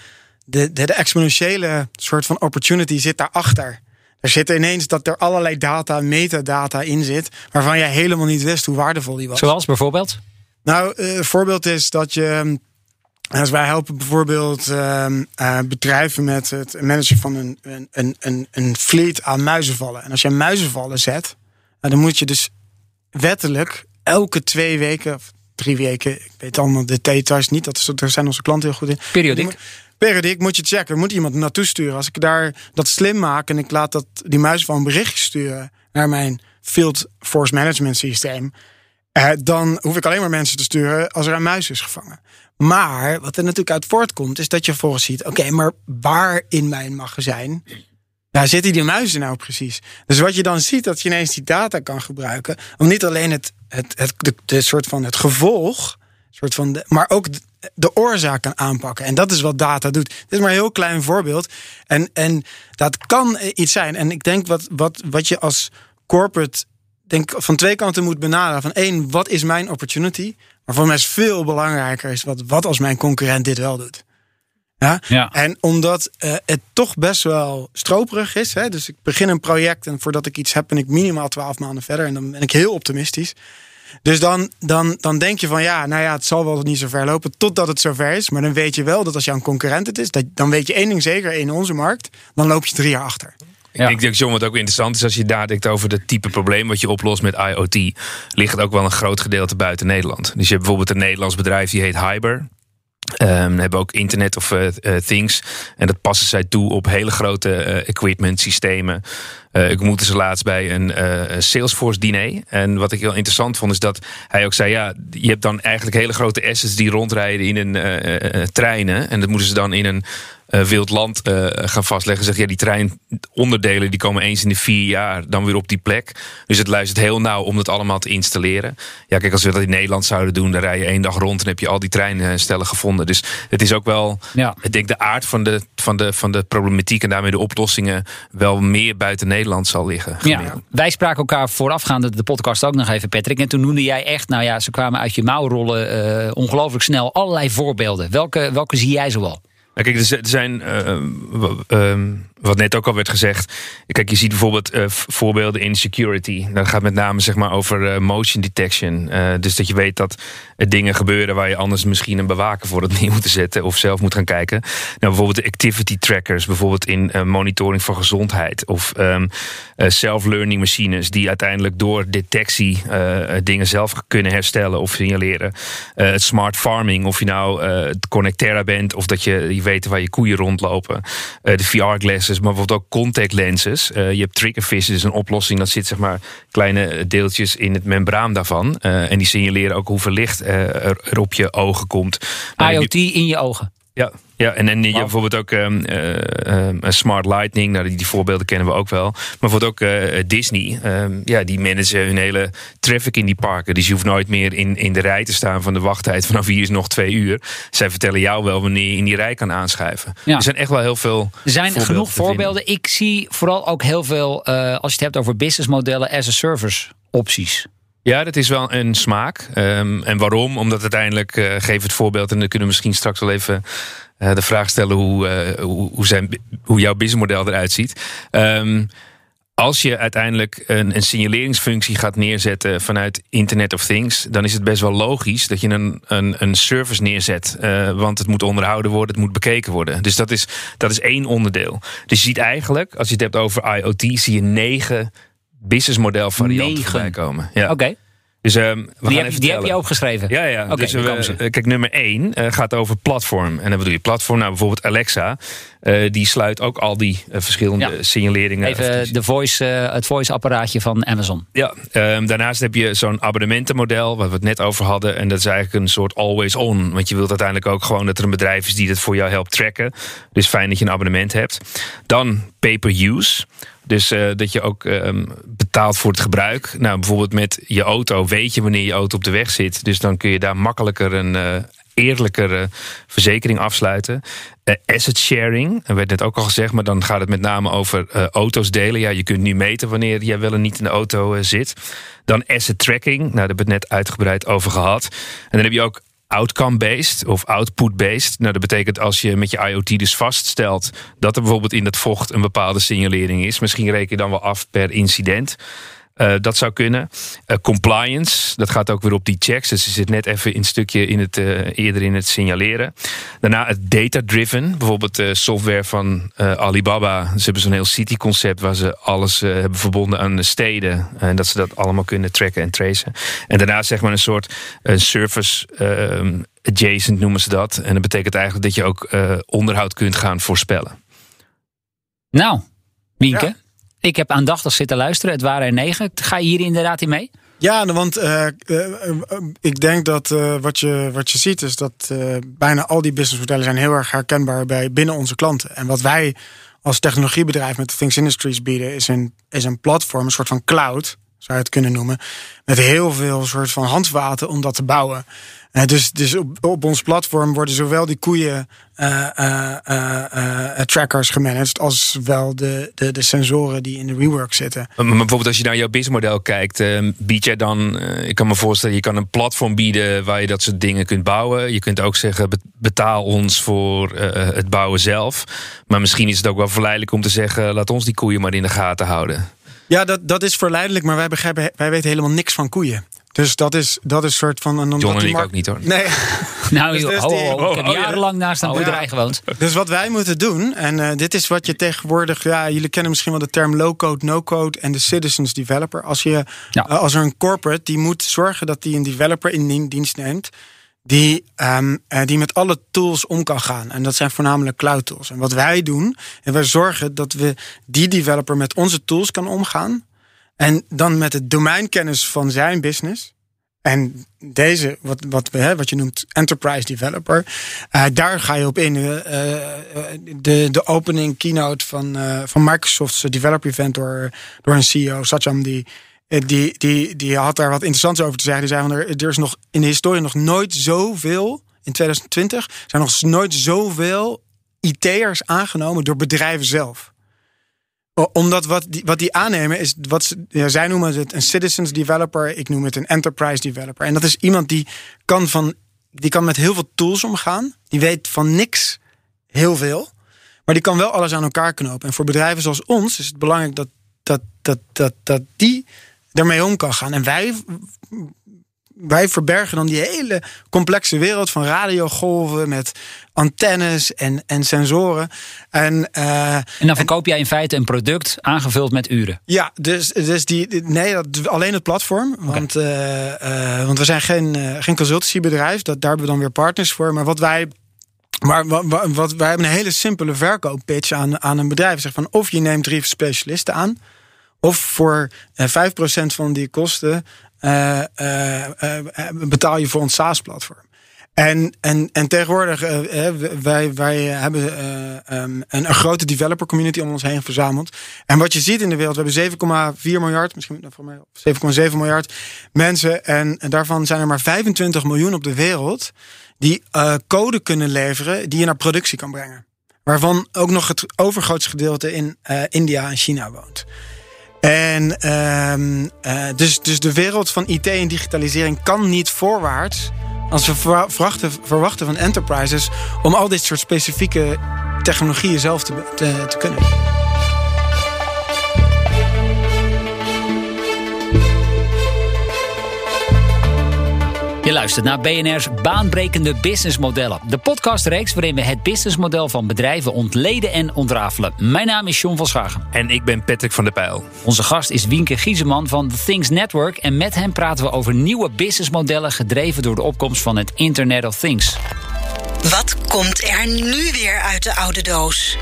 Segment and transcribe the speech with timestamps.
[0.45, 3.79] de, de, de exponentiële soort van opportunity zit daarachter.
[4.23, 8.65] Er zit ineens dat er allerlei data, metadata in zit, waarvan jij helemaal niet wist
[8.65, 9.39] hoe waardevol die was.
[9.39, 10.19] Zoals bijvoorbeeld?
[10.63, 12.59] Nou, een voorbeeld is dat je.
[13.29, 15.05] Als wij helpen bijvoorbeeld uh,
[15.41, 17.57] uh, bedrijven met het managen van een,
[17.91, 20.03] een, een, een fleet aan muizenvallen.
[20.03, 21.35] En als je muizenvallen zet,
[21.79, 22.49] dan moet je dus
[23.11, 25.19] wettelijk elke twee weken,
[25.55, 26.11] drie weken.
[26.11, 27.63] Ik weet allemaal de details niet.
[27.63, 28.99] Dat is, daar zijn onze klanten heel goed in.
[29.11, 29.57] Periodiek.
[30.03, 30.97] Periodiek moet je checken.
[30.97, 31.95] Moet iemand naartoe sturen.
[31.95, 35.17] Als ik daar dat slim maak en ik laat dat, die muis van een berichtje
[35.17, 38.53] sturen naar mijn Field Force Management systeem.
[39.11, 42.19] Eh, dan hoef ik alleen maar mensen te sturen als er een muis is gevangen.
[42.57, 46.69] Maar wat er natuurlijk uit voortkomt, is dat je volgens ziet: oké, maar waar in
[46.69, 47.63] mijn magazijn
[48.31, 49.81] daar zitten die muizen nou precies?
[50.05, 52.55] Dus wat je dan ziet, dat je ineens die data kan gebruiken.
[52.77, 55.97] Om niet alleen het, het, het, de soort van het gevolg,
[56.35, 57.27] soort van de, maar ook
[57.75, 59.05] de, oorzaak kan aanpakken.
[59.05, 60.09] En dat is wat data doet.
[60.09, 61.53] Dit is maar een heel klein voorbeeld.
[61.85, 63.95] En, en dat kan iets zijn.
[63.95, 65.71] En ik denk wat, wat, wat je als
[66.05, 66.63] corporate
[67.03, 68.61] denk, van twee kanten moet benaderen.
[68.61, 70.35] Van één, wat is mijn opportunity?
[70.65, 74.03] Maar voor mij is veel belangrijker is wat, wat als mijn concurrent dit wel doet.
[74.77, 75.01] Ja?
[75.07, 75.31] Ja.
[75.31, 78.53] En omdat eh, het toch best wel stroperig is.
[78.53, 78.69] Hè?
[78.69, 81.83] Dus ik begin een project en voordat ik iets heb, ben ik minimaal 12 maanden
[81.83, 82.05] verder.
[82.05, 83.33] En dan ben ik heel optimistisch.
[84.01, 86.87] Dus dan, dan, dan denk je van ja, nou ja, het zal wel niet zo
[86.87, 88.29] ver lopen totdat het zover is.
[88.29, 90.73] Maar dan weet je wel dat als jouw concurrent het is, dat, dan weet je
[90.73, 93.33] één ding zeker in onze markt, dan loop je drie jaar achter.
[93.71, 93.87] Ik Ja.
[93.87, 96.79] denk dat John, wat ook interessant is als je nadenkt over het type probleem wat
[96.81, 97.75] je oplost met IoT,
[98.29, 100.23] ligt het ook wel een groot gedeelte buiten Nederland.
[100.35, 102.47] Dus je hebt bijvoorbeeld een Nederlands bedrijf die heet Hyber.
[103.13, 105.43] Ehm, hebben ook Internet of eh, eh, Things.
[105.77, 109.01] En dat passen zij toe op hele grote eh, equipment systemen.
[109.53, 112.41] Eh, ik ontmoette ze laatst bij een eh, Salesforce diner.
[112.47, 115.59] En wat ik heel interessant vond is dat hij ook zei: ja, je hebt dan
[115.59, 119.09] eigenlijk hele grote assets die rondrijden in een eh, treinen.
[119.09, 120.03] En dat moeten ze dan in een
[120.47, 122.25] wild land eh, gaan vastleggen.
[122.25, 125.77] Zeg ja, die treinonderdelen die komen eens in de vier jaar dan weer op die
[125.77, 126.11] plek.
[126.45, 128.77] Dus het luistert heel nauw om dat allemaal te installeren.
[129.07, 131.41] Ja, kijk, als we dat in Nederland zouden doen, dan rij je één dag rond
[131.41, 133.05] en heb je al die treinstellen gevonden.
[133.05, 134.55] Dus het is ook wel, Ja.
[134.61, 138.03] ik denk, de aard van de, van, de, van de problematiek en daarmee de oplossingen
[138.31, 140.17] wel meer buiten Nederland zal liggen.
[140.21, 143.39] Ja, wij spraken elkaar voorafgaande de podcast ook nog even, Patrick.
[143.39, 145.89] En toen noemde jij echt, nou ja, ze kwamen uit je mouw rollen
[146.25, 148.11] eh, ongelooflijk snel allerlei voorbeelden.
[148.11, 149.41] Welke, welke zie jij zoal?
[149.73, 150.61] Nou, kijk, er zijn,
[151.31, 152.11] w- ehm,
[152.43, 153.53] wat net ook al werd gezegd.
[153.87, 156.47] Kijk, je ziet bijvoorbeeld eh, voorbeelden in security.
[156.53, 159.09] Dat gaat met name zeg maar, over eh, motion detection.
[159.09, 160.21] Eh, dus dat je weet dat
[160.57, 163.77] er dingen gebeuren waar je anders misschien een bewaker voor het neer moet zetten of
[163.77, 164.61] zelf moet gaan kijken.
[164.61, 168.65] Nou, bijvoorbeeld de activity trackers, bijvoorbeeld in monitoring van gezondheid.
[168.65, 169.27] Of ehm,
[169.75, 172.81] eh, self-learning machines die uiteindelijk door detectie
[173.43, 175.53] dingen zelf kunnen herstellen of signaleren.
[176.15, 177.61] Smart farming, of je nou
[178.09, 181.01] Connectera bent of dat je, je weet waar je koeien rondlopen.
[181.41, 183.91] De VR-glasses, maar bijvoorbeeld ook contact lenses.
[183.91, 185.59] Eh, je hebt triggerfish, dat is een oplossing.
[185.59, 186.19] Dat zit zeg maar
[186.51, 188.77] kleine deeltjes in het membraan daarvan.
[188.77, 192.17] Eh, en die signaleren ook hoeveel licht eh, er, er op je ogen komt.
[192.57, 193.71] IoT in je ogen.
[193.93, 197.71] Ja, ja en dan je bijvoorbeeld ook eh, een Smart Lightning.
[197.71, 199.11] Nou, die, die voorbeelden kennen we ook wel.
[199.11, 200.79] Maar bijvoorbeeld ook eh, Disney.
[200.83, 203.73] ehm, ja, die managen hun hele traffic in die parken.
[203.73, 206.25] Dus je hoeft nooit meer in, in de rij te staan van de wachttijd.
[206.25, 207.41] Vanaf hier is nog twee uur.
[207.69, 210.13] Zij vertellen jou wel wanneer je in die rij kan aanschuiven.
[210.25, 210.35] Ja.
[210.35, 212.67] Er zijn echt wel heel veel Er zijn voorbeelden genoeg voorbeelden.
[212.67, 216.31] Ik zie vooral ook heel veel, eh, als je het hebt over businessmodellen as a
[216.31, 217.67] service opties.
[218.03, 219.47] Ja, dat is wel een smaak.
[219.53, 220.57] Ehm, en waarom?
[220.57, 222.31] Omdat uiteindelijk, eh geef het voorbeeld...
[222.31, 223.63] en dan kunnen we misschien straks wel even
[224.17, 224.95] eh, de vraag stellen...
[224.95, 228.01] hoe, eh, hoe, hoe, zijn, hoe jouw businessmodel eruit ziet.
[228.29, 228.85] Ehm,
[229.53, 234.63] als je uiteindelijk een, een signaleringsfunctie gaat neerzetten vanuit Internet of Things, dan is het
[234.63, 237.57] best wel logisch dat je een, een, een service neerzet.
[237.95, 240.03] want het moet onderhouden worden, het moet bekeken worden.
[240.03, 241.79] Dus dat is, dat is één onderdeel.
[242.05, 245.11] Dus je ziet eigenlijk, als je het hebt over IoT, zie je negen
[245.63, 247.49] businessmodel voorbij komen.
[247.53, 247.71] Ja.
[247.71, 247.95] Oké,
[248.41, 250.29] Dus ehm, we die, gaan heb, even die heb je opgeschreven.
[250.29, 250.75] Ja, ja.
[250.75, 253.59] Dus eh, kijk, nummer één eh, gaat over platform.
[253.59, 255.37] En dan bedoel je platform, nou bijvoorbeeld Alexa.
[255.79, 258.03] eh, die sluit ook al die verschillende Ja.
[258.03, 258.67] signaleringen.
[258.67, 261.45] Even de voice, het voice-apparaatje van Amazon.
[261.51, 265.17] ja, ehm, daarnaast heb je zo'n abonnementenmodel, waar we het net over hadden.
[265.17, 266.91] En dat is eigenlijk een soort always on.
[266.93, 269.29] Want je wilt uiteindelijk ook gewoon dat er een bedrijf is die dat voor jou
[269.29, 269.93] helpt tracken.
[270.31, 271.57] Dus fijn dat je een abonnement hebt.
[272.05, 273.45] Dan pay-per-use.
[273.93, 276.75] Dus eh, dat je ook ehm, betaalt voor het gebruik.
[276.77, 279.83] Nou, bijvoorbeeld met je auto weet je wanneer je auto op de weg zit.
[279.83, 281.55] Dus dan kun je daar makkelijker een eh,
[281.93, 282.69] eerlijkere
[283.07, 284.21] verzekering afsluiten.
[284.63, 287.71] Eh, asset sharing, dat werd net ook al gezegd, maar dan gaat het met name
[287.71, 288.99] over auto's delen.
[288.99, 291.73] Ja, je kunt nu meten wanneer jij wel en niet in de auto zit.
[292.25, 295.03] Dan asset tracking, nou, daar hebben we het net uitgebreid over gehad.
[295.43, 296.01] En dan heb je ook
[296.33, 298.39] outcome-based of output-based.
[298.39, 301.97] Nou, dat betekent als je met je IoT dus vaststelt dat er bijvoorbeeld in dat
[301.97, 303.59] vocht een bepaalde signalering is.
[303.59, 305.55] Misschien reken je dan wel af per incident.
[306.13, 307.09] Eh, dat zou kunnen.
[307.45, 309.69] Eh, compliance, dat gaat ook weer op die checks.
[309.69, 312.93] Dus je zit net even een stukje in het, eh, eerder in het signaleren.
[313.39, 314.77] Daarna het data-driven.
[314.77, 317.25] Bijvoorbeeld de software van eh, Alibaba.
[317.37, 321.07] Ze hebben zo'n heel city-concept waar ze alles eh, hebben verbonden aan de steden.
[321.17, 323.11] En dat ze dat allemaal kunnen tracken en tracen.
[323.47, 327.77] En daarna zeg maar een soort service ehm, adjacent noemen ze dat.
[327.77, 331.03] En dat betekent eigenlijk dat je ook eh, onderhoud kunt gaan voorspellen.
[332.29, 332.59] Nou,
[333.17, 333.55] Wienke, Ja.
[334.03, 335.31] Ik heb aandachtig zitten luisteren.
[335.31, 336.11] Het waren er negen.
[336.15, 337.31] Ga je hier inderdaad in mee?
[337.57, 339.17] Ja, want eh, eh, eh,
[339.61, 340.27] ik denk dat
[340.61, 342.11] wat, je, wat je ziet is dat
[342.47, 345.75] bijna al die businessmodellen zijn heel erg herkenbaar bij binnen onze klanten.
[345.75, 346.35] En wat wij
[346.81, 351.17] als technologiebedrijf met Things Industries bieden is een, is een platform, een soort van cloud.
[351.37, 352.17] zou je het kunnen noemen.
[352.65, 355.25] Met heel veel soort van handvaten om dat te bouwen.
[355.73, 359.27] Dus dus op, op ons platform worden zowel die koeien uh,
[359.89, 364.87] uh, trackers gemanaged, als wel de, de, de sensoren die in de rework zitten.
[364.95, 366.83] Maar, maar bijvoorbeeld als je naar jouw businessmodel kijkt,
[367.17, 370.61] bied jij dan, ik kan me voorstellen, je kan een platform bieden waar je dat
[370.61, 371.73] soort dingen kunt bouwen.
[371.73, 374.11] Je kunt ook zeggen, betaal ons voor
[374.55, 375.43] het bouwen zelf.
[375.87, 378.53] Maar misschien is het ook wel verleidelijk om te zeggen, laat ons die koeien maar
[378.53, 379.49] in de gaten houden.
[379.87, 383.05] Ja, dat, dat is verleidelijk, maar wij, begrijpen, wij weten helemaal niks van koeien.
[383.33, 384.77] Dus dat is, dat is een soort van...
[384.77, 385.77] Een, John en ik ook niet hoor.
[385.81, 386.05] Nee.
[386.71, 389.41] nou, dus oh, oh, ik heb oh, jarenlang naast een oh, boerderij gewoond.
[389.57, 392.43] Dus wat wij moeten doen, en uh, dit is wat je tegenwoordig...
[392.43, 396.03] Ja, jullie kennen misschien wel de term low-code, no-code en de citizens developer.
[396.03, 396.89] Als, je, ja.
[396.89, 400.49] uh, als er een corporate, die moet zorgen dat die een developer in dienst neemt
[401.03, 403.91] die, um, die met alle tools om kan gaan.
[403.91, 405.29] En dat zijn voornamelijk cloud tools.
[405.29, 407.53] En wat wij doen, en wij zorgen dat we
[407.85, 410.03] die developer met onze tools kan omgaan.
[410.63, 413.33] En dan met het domeinkennis van zijn business.
[413.81, 417.45] En deze, wat, wat, hè, wat je noemt enterprise developer,
[417.91, 418.95] uh, daar ga je op in.
[418.95, 419.03] Uh,
[420.41, 424.29] de, de opening keynote van, van Microsoft's developer event door,
[424.61, 425.85] door een CEO, Satcham, die,
[426.27, 428.61] die, die, die had daar wat interessants over te zeggen.
[428.61, 433.01] Die zei van er is nog in de historie nog nooit zoveel, in 2020, zijn
[433.01, 434.43] nog nooit zoveel
[434.79, 437.12] IT'ers aangenomen door bedrijven zelf
[438.13, 441.91] omdat wat die, wat die aannemen is wat ze, ja, zij noemen het een citizens
[441.91, 444.05] developer, ik noem het een enterprise developer.
[444.05, 444.87] En dat is iemand die
[445.25, 445.73] kan, van,
[446.11, 447.73] die kan met heel veel tools omgaan.
[447.87, 448.99] Die weet van niks
[449.47, 450.09] heel veel.
[450.65, 452.07] Maar die kan wel alles aan elkaar knopen.
[452.07, 453.87] En voor bedrijven zoals ons is het belangrijk dat,
[454.23, 455.85] dat, dat, dat, dat die
[456.33, 457.13] ermee om kan gaan.
[457.13, 457.53] En wij
[458.93, 462.91] wij verbergen dan die hele complexe wereld van radiogolven met
[463.33, 465.29] antennes en, en sensoren.
[465.69, 469.41] En, uh, en dan verkoop jij in feite een product aangevuld met uren.
[469.45, 472.35] Ja, dus, dus die, nee, dat, alleen het platform.
[472.39, 475.81] Want, uh, uh, want we zijn geen, geen consultancybedrijf.
[475.81, 477.13] Dat, daar hebben we dan weer partners voor.
[477.13, 477.67] Maar wat wij
[478.43, 482.01] maar wat, wat, wij hebben een hele simpele verkooppitch aan, aan een bedrijf.
[482.01, 483.97] Zeg van of je neemt drie specialisten aan.
[484.59, 485.65] Of voor 5%
[486.25, 487.25] van die kosten
[489.33, 490.85] betaal je voor ons SaaS-platform.
[491.33, 492.79] En, en, en tegenwoordig,
[493.61, 494.63] wij, wij hebben
[495.37, 497.95] um, een, grote developer community om ons heen verzameld.
[498.25, 501.17] En wat je ziet in de wereld, we hebben 7,4 miljard, misschien voor mij
[501.89, 502.33] 7,7 miljard
[502.73, 503.25] mensen.
[503.25, 506.11] En, daarvan zijn er maar 25 miljoen op de wereld
[506.57, 506.83] die
[507.27, 509.65] code kunnen leveren die je naar productie kan brengen.
[510.03, 512.37] Waarvan ook nog het overgrootste gedeelte in
[512.69, 513.85] India en China woont.
[514.69, 520.11] En uh, uh, dus, dus de wereld van IT en digitalisering kan niet voorwaarts
[520.49, 522.89] als we verwachten, verwachten van enterprises
[523.21, 524.57] om al dit soort specifieke
[525.01, 527.22] technologieën zelf te, te, te kunnen.
[534.73, 537.39] Je luistert naar BNR's baanbrekende businessmodellen.
[537.47, 541.53] De podcastreeks waarin we het businessmodel van bedrijven ontleden en ontrafelen.
[541.57, 542.87] Mijn naam is John van Schagen.
[542.91, 544.23] En ik ben Patrick van der Pijl.
[544.43, 546.97] Onze gast is Wienke Gieseman van The Things Network.
[546.97, 551.25] En met hem praten we over nieuwe businessmodellen gedreven door de opkomst van het Internet
[551.25, 551.77] of Things.
[552.69, 555.57] Wat komt er nu weer uit de oude doos?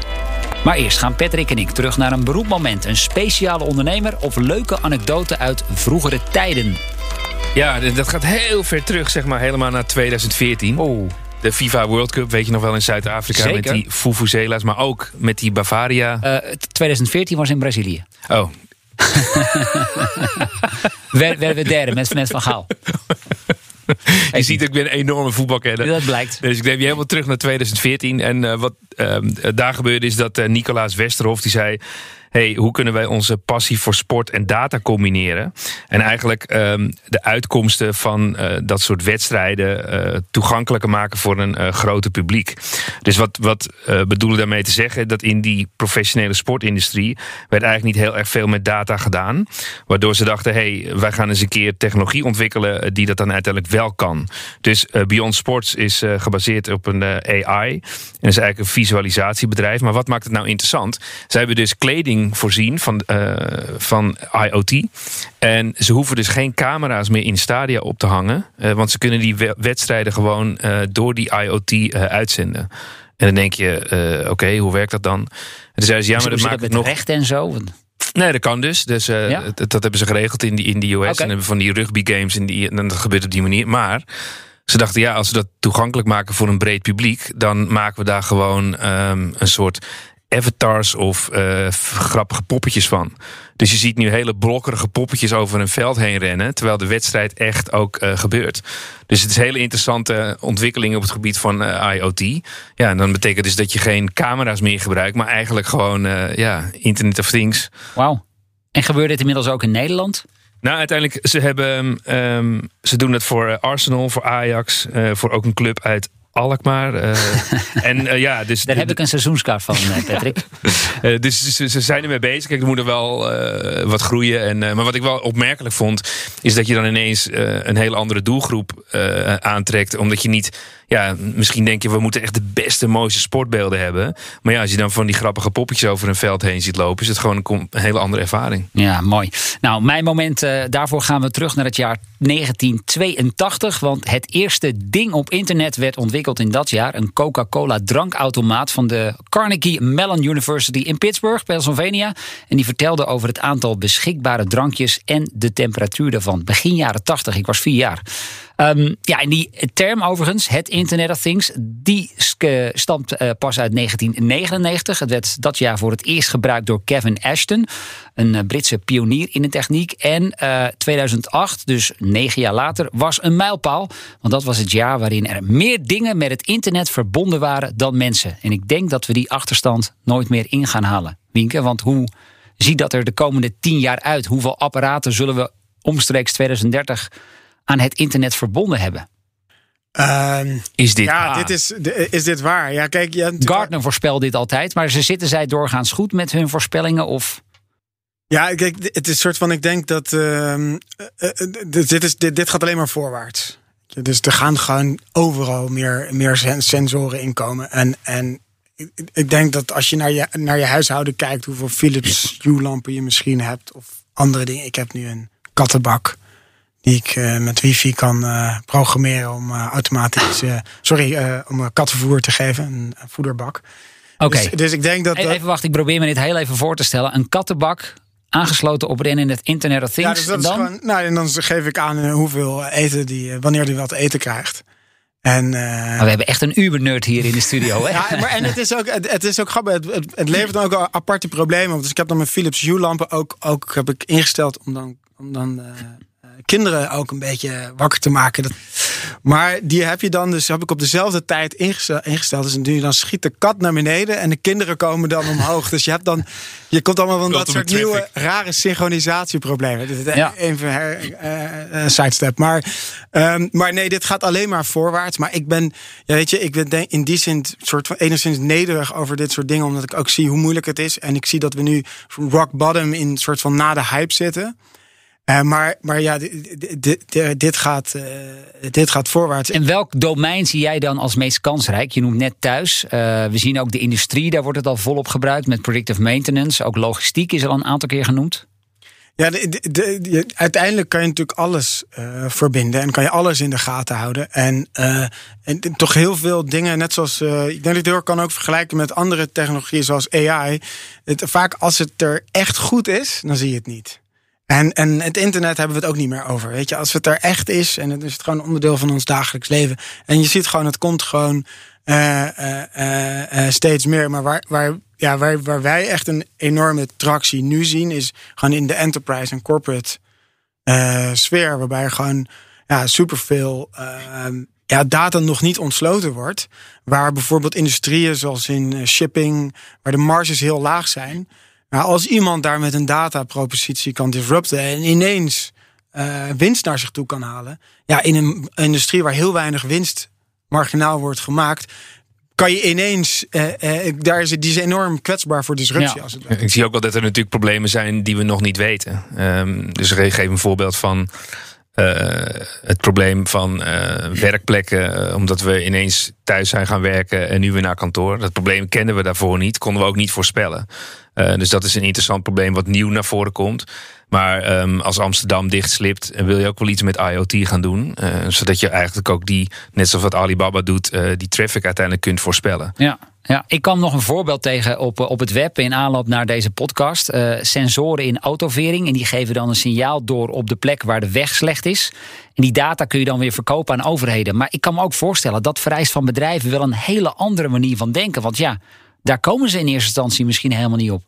[0.64, 2.86] Maar eerst gaan Patrick en ik terug naar een beroepmoment.
[2.86, 6.76] Een speciale ondernemer of leuke anekdote uit vroegere tijden.
[7.54, 10.78] Ja, dat gaat heel ver terug, zeg maar, helemaal naar 2014.
[10.78, 11.10] Oh.
[11.42, 13.52] De FIFA World Cup, weet je nog wel, in Zuid-Afrika.
[13.52, 16.20] Met die Fufuzela's, maar ook met die Bavaria.
[16.24, 18.04] Uh, eh, 2014 was in Brazilië.
[18.28, 18.50] Oh.
[21.12, 22.68] werden we derde met, met Van Gaal.
[24.32, 25.88] je ziet, ik ben een enorme voetbalkenner.
[25.88, 26.42] Dat blijkt.
[26.42, 28.20] Dus ik neem je helemaal terug naar 2014.
[28.20, 29.18] En uh, wat uh,
[29.56, 31.78] daar gebeurde is dat uh, Nicolaas Westerhof, die zei
[32.32, 35.54] hey, hoe kunnen wij onze passie voor sport en data combineren?
[35.88, 41.56] En eigenlijk um, de uitkomsten van uh, dat soort wedstrijden uh, toegankelijker maken voor een
[41.60, 42.54] uh, groter publiek.
[43.02, 43.70] Dus wat, wat
[44.08, 45.08] bedoelen daarmee te zeggen?
[45.08, 47.18] Dat in die professionele sportindustrie
[47.50, 49.46] werd eigenlijk niet heel erg veel met data gedaan.
[49.86, 53.74] Waardoor ze dachten, hey, wij gaan eens een keer technologie ontwikkelen die dat dan uiteindelijk
[53.74, 54.28] wel kan.
[54.62, 57.72] Dus Beyond Sports is gebaseerd op een AI.
[58.20, 59.82] En is eigenlijk een visualisatiebedrijf.
[59.82, 61.00] Maar wat maakt het nou interessant?
[61.28, 63.02] Zij hebben dus kleding voorzien van,
[63.78, 64.84] van IoT.
[65.40, 68.46] En ze hoeven dus geen camera's meer in stadia op te hangen.
[68.56, 70.60] Want ze kunnen die wedstrijden gewoon
[70.92, 72.68] door die IoT uitzenden.
[73.18, 73.78] En dan denk je,
[74.22, 75.20] oké, okay, hoe werkt dat dan?
[75.20, 75.28] En
[75.74, 76.86] toen zei ze, ja, maar dat maakt het nog...
[76.86, 77.58] recht en zo?
[78.12, 78.84] Nee, dat kan dus.
[78.86, 79.42] dus ja?
[79.42, 81.00] dat, dat, hebben ze geregeld in, die, in de US.
[81.00, 81.14] Okay.
[81.18, 83.68] En hebben van die rugby games en, die, en dat gebeurt op die manier.
[83.68, 84.04] Maar
[84.66, 88.06] ze dachten, ja, als we dat toegankelijk maken voor een breed publiek, dan maken we
[88.06, 89.86] daar gewoon um, een soort
[90.36, 93.14] avatars of uh, grappige poppetjes van.
[93.56, 97.34] Dus je ziet nu hele blokkerige poppetjes over een veld heen rennen, terwijl de wedstrijd
[97.34, 98.62] echt ook uh, gebeurt.
[99.06, 102.20] Dus het is een hele interessante ontwikkeling op het gebied van uh, IoT.
[102.76, 106.02] Ja, en dan betekent dus dat je geen camera's meer gebruikt, maar eigenlijk gewoon
[106.36, 107.70] ja, Internet of Things.
[107.96, 108.26] Wauw.
[108.72, 110.26] En gebeurt dit inmiddels ook in Nederland?
[110.62, 115.54] Nou, uiteindelijk, ze, hebben, um, ze doen het voor Arsenal, voor Ajax, voor ook een
[115.54, 116.96] club uit Alkmaar.
[116.96, 117.12] Uh,
[117.90, 120.38] en, uh, ja, dus Daar heb ik een seizoenskaart van, eh, Patrick.
[121.02, 122.50] uh, dus ze, ze, zijn ermee bezig.
[122.50, 123.18] Kijk, er moet er wel
[123.88, 124.42] wat groeien.
[124.42, 128.22] En, maar wat ik wel opmerkelijk vond, is dat je dan ineens een hele andere
[128.22, 128.96] doelgroep
[129.40, 129.98] aantrekt.
[129.98, 130.60] Omdat je niet
[130.92, 134.16] ja, misschien denk je, we moeten echt de beste, mooiste sportbeelden hebben.
[134.42, 137.04] Maar ja, als je dan van die grappige poppetjes over een veld heen ziet lopen,
[137.04, 138.68] is het gewoon een, hele andere ervaring.
[138.72, 139.30] Ja, mooi.
[139.62, 143.80] Nou, mijn moment, uh, daarvoor gaan we terug naar het jaar 1982.
[143.80, 146.96] Want het eerste ding op internet werd ontwikkeld in dat jaar.
[146.96, 152.16] Een Coca-Cola drankautomaat van de Carnegie Mellon University in Pittsburgh, Pennsylvania.
[152.48, 156.44] En die vertelde over het aantal beschikbare drankjes en de temperatuur daarvan.
[156.44, 158.02] Begin jaren 80, ik was vier jaar.
[158.62, 162.12] Um, ja, en die term overigens, het Internet of Things, die
[162.74, 165.00] stamt uh, pas uit 1999.
[165.00, 167.68] Het werd dat jaar voor het eerst gebruikt door Kevin Ashton,
[168.14, 169.92] een uh, Britse pionier in de techniek.
[169.92, 173.90] En uh, eh, 2008, dus negen jaar later, was een mijlpaal.
[174.22, 177.98] Want dat was het jaar waarin er meer dingen met het internet verbonden waren dan
[177.98, 178.38] mensen.
[178.42, 181.18] En ik denk dat we die achterstand nooit meer in gaan halen.
[181.32, 182.08] Wienke, want hoe
[182.58, 184.26] ziet dat er de komende tien jaar uit?
[184.26, 187.10] Hoeveel apparaten zullen we omstreeks 2030
[187.72, 189.10] aan het internet verbonden hebben.
[190.00, 190.40] Uh,
[190.76, 191.72] is dit ja, dit is,
[192.10, 192.74] is dit waar?
[192.74, 196.50] Ja, kijk, ja, Gartner voorspelt dit altijd, maar ze zitten zij doorgaans goed met hun
[196.50, 197.42] voorspellingen of?
[198.28, 200.74] Ja, kijk, het is een soort van, ik denk dat uh,
[201.68, 203.60] dit, is, dit, dit gaat alleen maar voorwaarts.
[204.02, 207.72] Dus er gaan gewoon overal meer, meer sensoren inkomen.
[207.72, 208.40] En, en
[209.14, 213.02] ik denk dat als je naar je, naar je huishouden kijkt, hoeveel Philips Hue-lampen je
[213.02, 214.66] misschien hebt, of andere dingen.
[214.66, 216.18] Ik heb nu een kattenbak
[216.82, 220.44] die ik uh, met wifi kan uh, programmeren om uh, automatisch,
[220.82, 223.62] sorry, om kattenvoer te geven, een, voederbak.
[224.18, 224.38] Oké.
[224.38, 225.18] Dus, dus, ik denk dat.
[225.18, 227.16] Even, even wachten, ik probeer me dit heel even voor te stellen.
[227.16, 227.94] Een kattenbak
[228.30, 230.10] aangesloten op in het Internet of Things.
[230.10, 230.52] Ja, dus dat en dan?
[230.52, 234.20] Is gewoon, nou, en dan geef ik aan hoeveel eten die, wanneer die wat eten
[234.20, 234.64] krijgt.
[235.22, 237.86] En, uh, we hebben echt een Uber-nerd hier in de studio.
[237.86, 237.90] Hè?
[237.90, 239.74] ja, maar, en het is ook, het, het is ook grappig.
[239.74, 241.82] Het, het, levert dan ook aparte problemen op.
[241.82, 245.34] Dus ik heb dan mijn Philips Hue-lampen ook, ook heb ik ingesteld om dan, om
[245.34, 245.66] dan uh,
[246.46, 248.44] kinderen ook een beetje wakker te maken.
[248.44, 248.52] Dat,
[249.22, 252.06] maar die heb je dan dus heb ik op dezelfde tijd ingesteld.
[252.06, 255.70] ingesteld dus nu dan schiet de kat naar beneden en de kinderen komen dan omhoog.
[255.70, 256.26] Dus je hebt dan
[256.72, 259.88] je komt allemaal van dat soort nieuwe rare synchronisatieproblemen.
[259.88, 260.34] Dit is ja.
[260.36, 262.38] even uh, uh, sidestep.
[262.38, 262.64] Maar,
[263.12, 265.18] um, maar nee, dit gaat alleen maar voorwaarts.
[265.18, 265.74] Maar ik ben,
[266.06, 269.32] ja, weet je, ik ben denk, in die zin soort van enigszins nederig over dit
[269.32, 271.00] soort dingen, omdat ik ook zie hoe moeilijk het is.
[271.00, 271.84] En ik zie dat we nu
[272.30, 274.58] rock bottom in soort van na de hype zitten.
[275.26, 276.18] Uh, maar, maar ja,
[277.38, 278.04] dit gaat, uh,
[278.72, 279.52] dit gaat voorwaarts.
[279.52, 281.92] En welk domein zie jij dan als meest kansrijk?
[281.92, 282.84] Je noemt net thuis.
[282.84, 282.90] Uh,
[283.26, 286.64] we zien ook de industrie, daar wordt het al volop gebruikt met predictive maintenance.
[286.64, 288.48] Ook logistiek is al een aantal keer genoemd.
[289.16, 291.84] Ja, de, de, de, uiteindelijk kan je natuurlijk alles
[292.28, 294.32] verbinden en kan je alles in de gaten houden.
[294.32, 294.70] En,
[295.44, 297.22] en toch heel veel dingen, net zoals.
[297.22, 300.60] ik denk dat ik het heel kan ook vergelijken met andere technologieën zoals AI.
[301.04, 304.01] Het, vaak als het er echt goed is, dan zie je het niet.
[304.52, 306.50] En, en het internet hebben we het ook niet meer over.
[306.50, 309.06] Weet je, als het er echt is en het is het gewoon onderdeel van ons
[309.06, 309.78] dagelijks leven.
[310.06, 311.46] En je ziet gewoon, het komt gewoon
[311.86, 312.64] uh, uh,
[313.34, 314.10] uh, steeds meer.
[314.10, 318.56] Maar waar, waar, ja, waar, waar wij echt een enorme tractie nu zien, is gewoon
[318.56, 319.98] in de enterprise en corporate
[321.14, 321.58] sfeer.
[321.58, 322.28] Waarbij gewoon
[322.68, 326.48] ja, superveel ehm, ja, data nog niet ontsloten wordt.
[326.84, 331.28] Waar bijvoorbeeld industrieën zoals in shipping, waar de marges heel laag zijn
[331.72, 335.52] maar als iemand daar met een datapropositie kan disrupten en ineens
[335.94, 337.60] uh, winst naar zich toe kan halen.
[337.86, 340.10] Ja, in een industrie waar heel weinig winst
[340.48, 341.74] marginaal wordt gemaakt,
[342.36, 345.96] kan je ineens, uh, uh, daar is, die is enorm kwetsbaar voor disruptie.
[345.96, 346.02] Ja.
[346.02, 348.58] Als het Ik zie ook wel dat er natuurlijk problemen zijn die we nog niet
[348.58, 349.04] weten.
[349.18, 351.10] Um, dus ik geef een voorbeeld van
[351.76, 351.86] uh,
[352.62, 353.58] het probleem van
[354.14, 358.18] werkplekken, omdat we ineens thuis zijn gaan werken en nu weer naar kantoor.
[358.18, 360.68] Dat probleem kenden we daarvoor niet, konden we ook niet voorspellen.
[361.16, 363.64] Uh, dus dat is een interessant probleem wat nieuw naar voren komt.
[364.10, 367.96] Maar um, als Amsterdam dichtslipt, wil je ook wel iets met IoT gaan doen.
[368.04, 372.22] Uh, zodat je eigenlijk ook die, net zoals wat Alibaba doet, die traffic uiteindelijk kunt
[372.22, 372.74] voorspellen.
[372.76, 373.00] Ja.
[373.24, 376.50] Ja, ik kwam nog een voorbeeld tegen op, op het web in aanloop naar deze
[376.50, 377.12] podcast.
[377.42, 378.88] Sensoren in autovering.
[378.88, 381.92] En die geven dan een signaal door op de plek waar de weg slecht is.
[382.34, 384.36] En die data kun je dan weer verkopen aan overheden.
[384.36, 387.78] Maar ik kan me ook voorstellen dat vereist van bedrijven wel een hele andere manier
[387.78, 388.22] van denken.
[388.22, 388.60] Want ja,
[389.04, 391.04] daar komen ze in eerste instantie misschien helemaal niet op.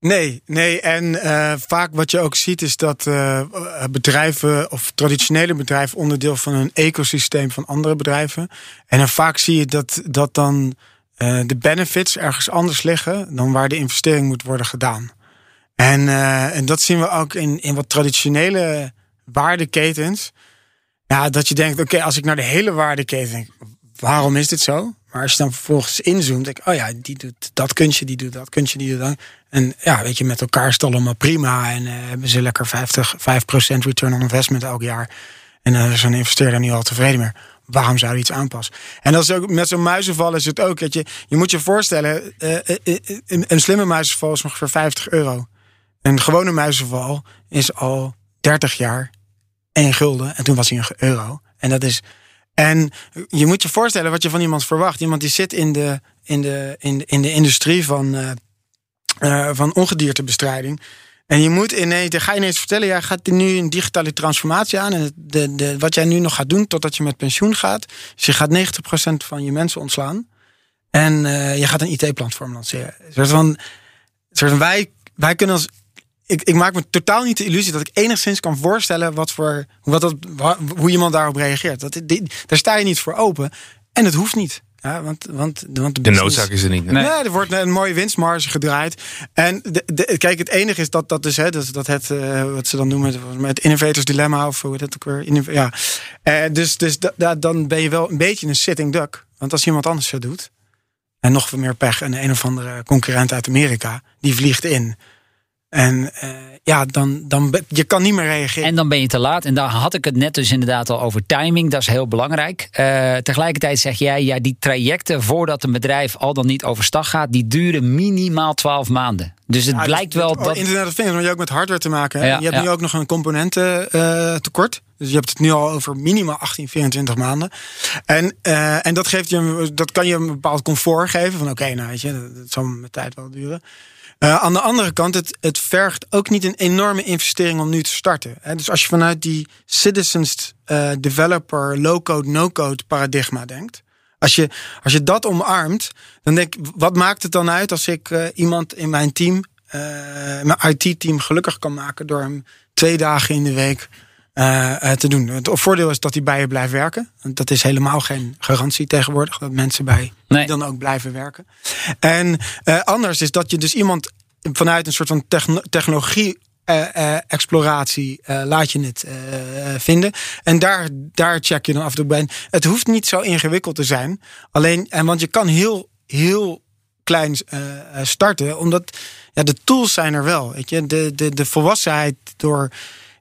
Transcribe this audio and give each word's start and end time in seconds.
Nee, 0.00 0.42
nee. 0.46 0.80
En 0.80 1.04
uh, 1.04 1.54
vaak 1.56 1.90
wat 1.92 2.10
je 2.10 2.20
ook 2.20 2.34
ziet 2.34 2.62
is 2.62 2.76
dat 2.76 3.06
uh, 3.06 3.42
bedrijven 3.90 4.70
of 4.70 4.92
traditionele 4.94 5.54
bedrijven 5.54 5.98
onderdeel 5.98 6.36
van 6.36 6.54
een 6.54 6.70
ecosysteem 6.72 7.50
van 7.50 7.66
andere 7.66 7.96
bedrijven. 7.96 8.48
En 8.86 8.98
dan 8.98 9.08
vaak 9.08 9.38
zie 9.38 9.56
je 9.56 9.66
dat, 9.66 10.02
dat 10.06 10.34
dan 10.34 10.74
uh, 11.18 11.40
de 11.46 11.56
benefits 11.56 12.16
ergens 12.16 12.50
anders 12.50 12.82
liggen 12.82 13.36
dan 13.36 13.52
waar 13.52 13.68
de 13.68 13.76
investering 13.76 14.26
moet 14.26 14.42
worden 14.42 14.66
gedaan. 14.66 15.10
En, 15.74 16.08
en 16.52 16.64
dat 16.64 16.80
zien 16.80 17.00
we 17.00 17.08
ook 17.08 17.34
in, 17.34 17.62
in 17.62 17.74
wat 17.74 17.88
traditionele 17.88 18.92
waardeketens. 19.24 20.32
Ja, 21.06 21.30
dat 21.30 21.48
je 21.48 21.54
denkt, 21.54 21.80
oké, 21.80 22.02
als 22.02 22.16
ik 22.16 22.24
naar 22.24 22.36
de 22.36 22.42
hele 22.42 22.72
waardeketen 22.72 23.32
denk, 23.32 23.48
waarom 23.98 24.36
is 24.36 24.48
dit 24.48 24.60
zo? 24.60 24.94
Maar 25.14 25.22
als 25.22 25.32
je 25.32 25.38
dan 25.38 25.52
vervolgens 25.52 26.00
inzoomt, 26.00 26.44
denk 26.44 26.58
ik, 26.58 26.66
oh 26.66 26.74
ja, 26.74 26.92
die 26.96 27.18
doet 27.18 27.50
dat 27.52 27.72
kunstje, 27.72 28.04
die 28.04 28.16
doet 28.16 28.32
dat 28.32 28.48
kunstje, 28.48 28.78
die 28.78 28.90
doet 28.90 28.98
dat. 28.98 29.18
En 29.48 29.74
ja, 29.82 30.02
weet 30.02 30.18
je, 30.18 30.24
met 30.24 30.40
elkaar 30.40 30.66
is 30.66 30.72
het 30.72 30.84
allemaal 30.84 31.14
prima. 31.14 31.70
En 31.70 31.82
uh, 31.82 31.92
hebben 31.92 32.28
ze 32.28 32.42
lekker 32.42 32.66
50, 32.66 33.14
5% 33.18 33.22
return 33.78 34.12
on 34.12 34.20
investment 34.20 34.62
elk 34.62 34.82
jaar. 34.82 35.10
En 35.62 35.72
dan 35.72 35.86
uh, 35.86 35.92
is 35.92 36.02
een 36.02 36.14
investeerder 36.14 36.60
niet 36.60 36.70
al 36.70 36.82
tevreden 36.82 37.20
meer. 37.20 37.34
Waarom 37.64 37.98
zou 37.98 38.12
je 38.12 38.18
iets 38.18 38.32
aanpassen? 38.32 38.74
En 39.02 39.12
dat 39.12 39.22
is 39.22 39.30
ook, 39.30 39.50
met 39.50 39.68
zo'n 39.68 39.82
muizenval 39.82 40.34
is 40.34 40.44
het 40.44 40.60
ook. 40.60 40.78
Dat 40.78 40.94
je, 40.94 41.04
je 41.28 41.36
moet 41.36 41.50
je 41.50 41.60
voorstellen, 41.60 42.34
uh, 42.38 42.58
een, 43.26 43.44
een 43.46 43.60
slimme 43.60 43.84
muizenval 43.84 44.32
is 44.32 44.44
ongeveer 44.44 44.68
50 44.68 45.10
euro. 45.10 45.46
Een 46.02 46.20
gewone 46.20 46.52
muizenval 46.52 47.24
is 47.48 47.74
al 47.74 48.14
30 48.40 48.74
jaar 48.74 49.10
1 49.72 49.94
gulden. 49.94 50.36
En 50.36 50.44
toen 50.44 50.56
was 50.56 50.68
hij 50.70 50.78
een 50.78 51.08
euro. 51.08 51.40
En 51.56 51.70
dat 51.70 51.84
is 51.84 52.02
en 52.54 52.90
je 53.28 53.46
moet 53.46 53.62
je 53.62 53.68
voorstellen 53.68 54.10
wat 54.10 54.22
je 54.22 54.30
van 54.30 54.40
iemand 54.40 54.64
verwacht. 54.64 55.00
Iemand 55.00 55.20
die 55.20 55.30
zit 55.30 55.52
in 55.52 55.72
de, 55.72 56.00
in 56.22 56.42
de, 56.42 56.76
in 56.78 56.98
de, 56.98 57.04
in 57.04 57.22
de 57.22 57.32
industrie 57.32 57.84
van, 57.84 58.14
uh, 58.14 58.30
uh, 59.20 59.50
van 59.52 59.74
ongediertebestrijding. 59.74 60.80
En 61.26 61.40
je 61.40 61.50
moet 61.50 61.72
ineens, 61.72 62.10
dan 62.10 62.20
ga 62.20 62.32
je 62.32 62.38
ineens 62.38 62.58
vertellen, 62.58 62.86
jij 62.86 63.02
gaat 63.02 63.26
nu 63.26 63.56
een 63.56 63.70
digitale 63.70 64.12
transformatie 64.12 64.78
aan. 64.78 64.92
En 64.92 65.12
de, 65.14 65.54
de, 65.54 65.78
wat 65.78 65.94
jij 65.94 66.04
nu 66.04 66.18
nog 66.18 66.34
gaat 66.34 66.48
doen 66.48 66.66
totdat 66.66 66.96
je 66.96 67.02
met 67.02 67.16
pensioen 67.16 67.54
gaat. 67.54 67.86
Dus 68.14 68.26
je 68.26 68.32
gaat 68.32 68.50
90% 69.12 69.26
van 69.26 69.44
je 69.44 69.52
mensen 69.52 69.80
ontslaan. 69.80 70.28
En 70.90 71.24
uh, 71.24 71.58
je 71.58 71.66
gaat 71.66 71.80
een 71.80 71.90
IT-platform 71.90 72.52
lanceren. 72.52 72.94
Soort 73.10 73.28
van, 73.28 73.58
soort 74.30 74.50
van 74.50 74.60
wij, 74.60 74.90
wij 75.14 75.34
kunnen 75.34 75.56
als 75.56 75.68
ik, 76.26 76.42
ik, 76.42 76.54
maak 76.54 76.74
me 76.74 76.84
totaal 76.90 77.22
niet 77.22 77.36
de 77.36 77.44
illusie 77.44 77.72
dat 77.72 77.80
ik 77.80 77.90
enigszins 77.92 78.40
kan 78.40 78.56
voorstellen 78.56 79.14
wat 79.14 79.30
voor, 79.30 79.64
wat 79.82 80.00
dat, 80.00 80.14
hoe 80.76 80.90
iemand 80.90 81.12
daarop 81.12 81.36
reageert. 81.36 81.80
Dat, 81.80 82.00
die, 82.04 82.22
daar 82.46 82.58
sta 82.58 82.76
je 82.76 82.84
niet 82.84 83.00
voor 83.00 83.14
open. 83.14 83.50
En 83.92 84.04
het 84.04 84.14
hoeft 84.14 84.34
niet. 84.34 84.62
Ja, 84.84 85.02
want, 85.02 85.26
want, 85.30 85.64
want 85.70 85.94
de, 85.94 86.00
de 86.00 86.10
noodzaak 86.10 86.48
is 86.48 86.62
er 86.62 86.70
niet. 86.70 86.84
Nee. 86.84 86.94
nee. 86.94 87.24
er 87.24 87.30
wordt 87.30 87.52
een 87.52 87.70
mooie 87.70 87.94
winstmarge 87.94 88.48
gedraaid. 88.48 89.02
En 89.32 89.60
de, 89.62 89.82
de, 89.86 90.18
kijk, 90.18 90.38
het 90.38 90.48
enige 90.48 90.80
is 90.80 90.90
dat 90.90 91.08
dat 91.08 91.22
dus, 91.22 91.36
hè, 91.36 91.50
dat, 91.50 91.72
dat 91.72 91.86
het, 91.86 92.10
uh, 92.10 92.52
wat 92.52 92.66
ze 92.66 92.76
dan 92.76 92.88
noemen, 92.88 93.14
het 93.42 93.58
innovators 93.58 94.04
dilemma 94.04 94.46
of 94.46 94.62
hoe 94.62 94.76
dat 94.76 94.94
ook 94.94 95.04
weer. 95.04 95.52
Ja. 95.52 95.72
Uh, 96.24 96.42
dus 96.52 96.76
dus 96.76 96.98
da, 97.16 97.34
dan 97.34 97.68
ben 97.68 97.80
je 97.80 97.88
wel 97.88 98.10
een 98.10 98.16
beetje 98.16 98.46
een 98.46 98.56
sitting 98.56 98.92
duck. 98.92 99.26
Want 99.38 99.52
als 99.52 99.66
iemand 99.66 99.86
anders 99.86 100.10
het 100.10 100.22
doet, 100.22 100.50
en 101.20 101.32
nog 101.32 101.52
meer 101.52 101.74
pech, 101.74 102.00
en 102.00 102.22
een 102.22 102.30
of 102.30 102.44
andere 102.44 102.82
concurrent 102.82 103.32
uit 103.32 103.48
Amerika, 103.48 104.02
die 104.20 104.34
vliegt 104.34 104.64
in. 104.64 104.96
En 105.74 106.10
uh, 106.24 106.30
ja, 106.62 106.84
dan, 106.84 107.24
dan 107.28 107.60
je 107.68 107.84
kan 107.84 108.02
niet 108.02 108.14
meer 108.14 108.24
reageren. 108.24 108.68
En 108.68 108.74
dan 108.74 108.88
ben 108.88 109.00
je 109.00 109.06
te 109.06 109.18
laat. 109.18 109.44
En 109.44 109.54
daar 109.54 109.68
had 109.68 109.94
ik 109.94 110.04
het 110.04 110.16
net 110.16 110.34
dus 110.34 110.52
inderdaad 110.52 110.90
al 110.90 111.00
over 111.00 111.26
timing. 111.26 111.70
Dat 111.70 111.80
is 111.80 111.86
heel 111.86 112.08
belangrijk. 112.08 112.68
Uh, 112.80 113.16
tegelijkertijd 113.16 113.78
zeg 113.78 113.98
jij, 113.98 114.24
ja, 114.24 114.40
die 114.40 114.56
trajecten 114.58 115.22
voordat 115.22 115.64
een 115.64 115.72
bedrijf 115.72 116.16
al 116.16 116.34
dan 116.34 116.46
niet 116.46 116.64
overstag 116.64 117.10
gaat, 117.10 117.32
die 117.32 117.46
duren 117.46 117.94
minimaal 117.94 118.54
12 118.54 118.88
maanden. 118.88 119.34
Dus 119.46 119.64
het 119.64 119.76
ja, 119.76 119.84
blijkt 119.84 120.12
dus, 120.12 120.22
wel 120.22 120.36
dat. 120.36 120.56
Internet 120.56 120.86
of 120.86 120.94
Things, 120.94 121.12
maar 121.12 121.22
je 121.22 121.30
ook 121.30 121.38
met 121.38 121.48
hardware 121.48 121.80
te 121.80 121.88
maken. 121.88 122.26
Ja, 122.26 122.38
je 122.38 122.48
hebt 122.48 122.62
nu 122.62 122.68
ook 122.68 122.80
nog 122.80 122.92
een 122.92 123.06
componenten 123.06 123.88
uh, 123.92 124.34
tekort. 124.34 124.82
Dus 124.98 125.08
je 125.08 125.14
hebt 125.14 125.28
het 125.28 125.38
nu 125.38 125.50
al 125.50 125.70
over 125.70 125.96
minimaal 125.96 126.36
18, 126.36 126.68
24 126.68 127.16
maanden. 127.16 127.50
En, 128.04 128.36
uh, 128.42 128.86
en 128.86 128.94
dat, 128.94 129.06
geeft 129.06 129.30
je, 129.30 129.70
dat 129.74 129.92
kan 129.92 130.06
je 130.06 130.14
een 130.14 130.26
bepaald 130.26 130.62
comfort 130.62 131.10
geven. 131.10 131.38
Van 131.38 131.50
oké, 131.50 131.62
okay, 131.62 131.74
nou 131.74 131.88
weet 131.88 132.00
je, 132.00 132.12
dat, 132.12 132.36
dat 132.36 132.50
zal 132.50 132.64
met 132.64 132.92
tijd 132.92 133.14
wel 133.14 133.30
duren. 133.30 133.62
Uh, 134.18 134.36
aan 134.36 134.52
de 134.52 134.60
andere 134.60 134.92
kant, 134.92 135.14
het, 135.14 135.36
het 135.40 135.58
vergt 135.58 136.06
ook 136.10 136.30
niet 136.30 136.44
een 136.44 136.54
enorme 136.54 137.02
investering 137.02 137.60
om 137.60 137.68
nu 137.68 137.82
te 137.82 137.90
starten. 137.90 138.34
Hè? 138.40 138.54
Dus 138.54 138.70
als 138.70 138.82
je 138.82 138.88
vanuit 138.88 139.22
die 139.22 139.48
citizens 139.64 140.54
uh, 140.66 140.90
developer 141.00 141.80
low-code, 141.80 142.28
no-code 142.28 142.84
paradigma 142.86 143.44
denkt. 143.44 143.82
Als 144.18 144.34
je, 144.34 144.48
als 144.82 144.92
je 144.92 145.02
dat 145.02 145.26
omarmt, 145.26 145.90
dan 146.22 146.34
denk 146.34 146.54
ik, 146.54 146.66
wat 146.76 146.96
maakt 146.96 147.22
het 147.22 147.32
dan 147.32 147.50
uit 147.50 147.70
als 147.70 147.88
ik 147.88 148.10
uh, 148.10 148.26
iemand 148.34 148.74
in 148.74 148.90
mijn 148.90 149.12
team, 149.12 149.44
mijn 150.42 150.58
IT-team 150.68 151.18
gelukkig 151.18 151.58
kan 151.58 151.74
maken 151.74 152.06
door 152.06 152.20
hem 152.20 152.44
twee 152.74 152.96
dagen 152.96 153.34
in 153.34 153.44
de 153.44 153.52
week 153.52 153.88
te 154.34 155.08
doen. 155.08 155.28
Het 155.28 155.48
voordeel 155.52 155.90
is 155.90 156.00
dat 156.00 156.14
hij 156.14 156.22
bij 156.22 156.40
je 156.40 156.46
blijft 156.46 156.72
werken. 156.72 157.10
Dat 157.22 157.50
is 157.50 157.62
helemaal 157.62 158.00
geen 158.00 158.36
garantie 158.38 158.86
tegenwoordig, 158.86 159.38
dat 159.38 159.50
mensen 159.50 159.84
bij 159.84 160.12
nee. 160.28 160.46
dan 160.46 160.62
ook 160.62 160.78
blijven 160.78 161.12
werken. 161.12 161.46
En 161.98 162.38
uh, 162.64 162.80
anders 162.80 163.20
is 163.20 163.30
dat 163.30 163.50
je 163.50 163.58
dus 163.58 163.74
iemand 163.74 164.12
vanuit 164.52 164.86
een 164.86 164.92
soort 164.92 165.08
van 165.08 165.24
technologie 165.68 166.38
uh, 166.66 166.84
uh, 166.96 167.16
exploratie 167.26 168.20
uh, 168.26 168.42
laat 168.44 168.70
je 168.70 168.80
het 168.80 169.04
vinden. 169.78 170.12
En 170.42 170.58
daar, 170.58 170.88
daar 170.92 171.38
check 171.40 171.66
je 171.66 171.72
dan 171.72 171.82
af 171.82 171.90
en 171.90 171.96
toe 171.96 172.04
bij. 172.04 172.28
Het 172.50 172.64
hoeft 172.64 172.86
niet 172.86 173.06
zo 173.06 173.20
ingewikkeld 173.20 173.74
te 173.74 173.84
zijn. 173.84 174.20
Alleen, 174.50 174.86
en 174.88 175.06
want 175.06 175.20
je 175.20 175.26
kan 175.26 175.46
heel, 175.46 175.88
heel 176.06 176.62
klein 177.04 177.36
starten, 178.02 178.58
omdat 178.58 178.98
ja, 179.32 179.42
de 179.42 179.56
tools 179.64 179.92
zijn 179.92 180.14
er 180.14 180.24
wel. 180.24 180.52
Weet 180.52 180.70
je? 180.70 180.86
De, 180.86 181.12
de, 181.14 181.28
de 181.28 181.44
volwassenheid 181.44 182.16
door 182.36 182.70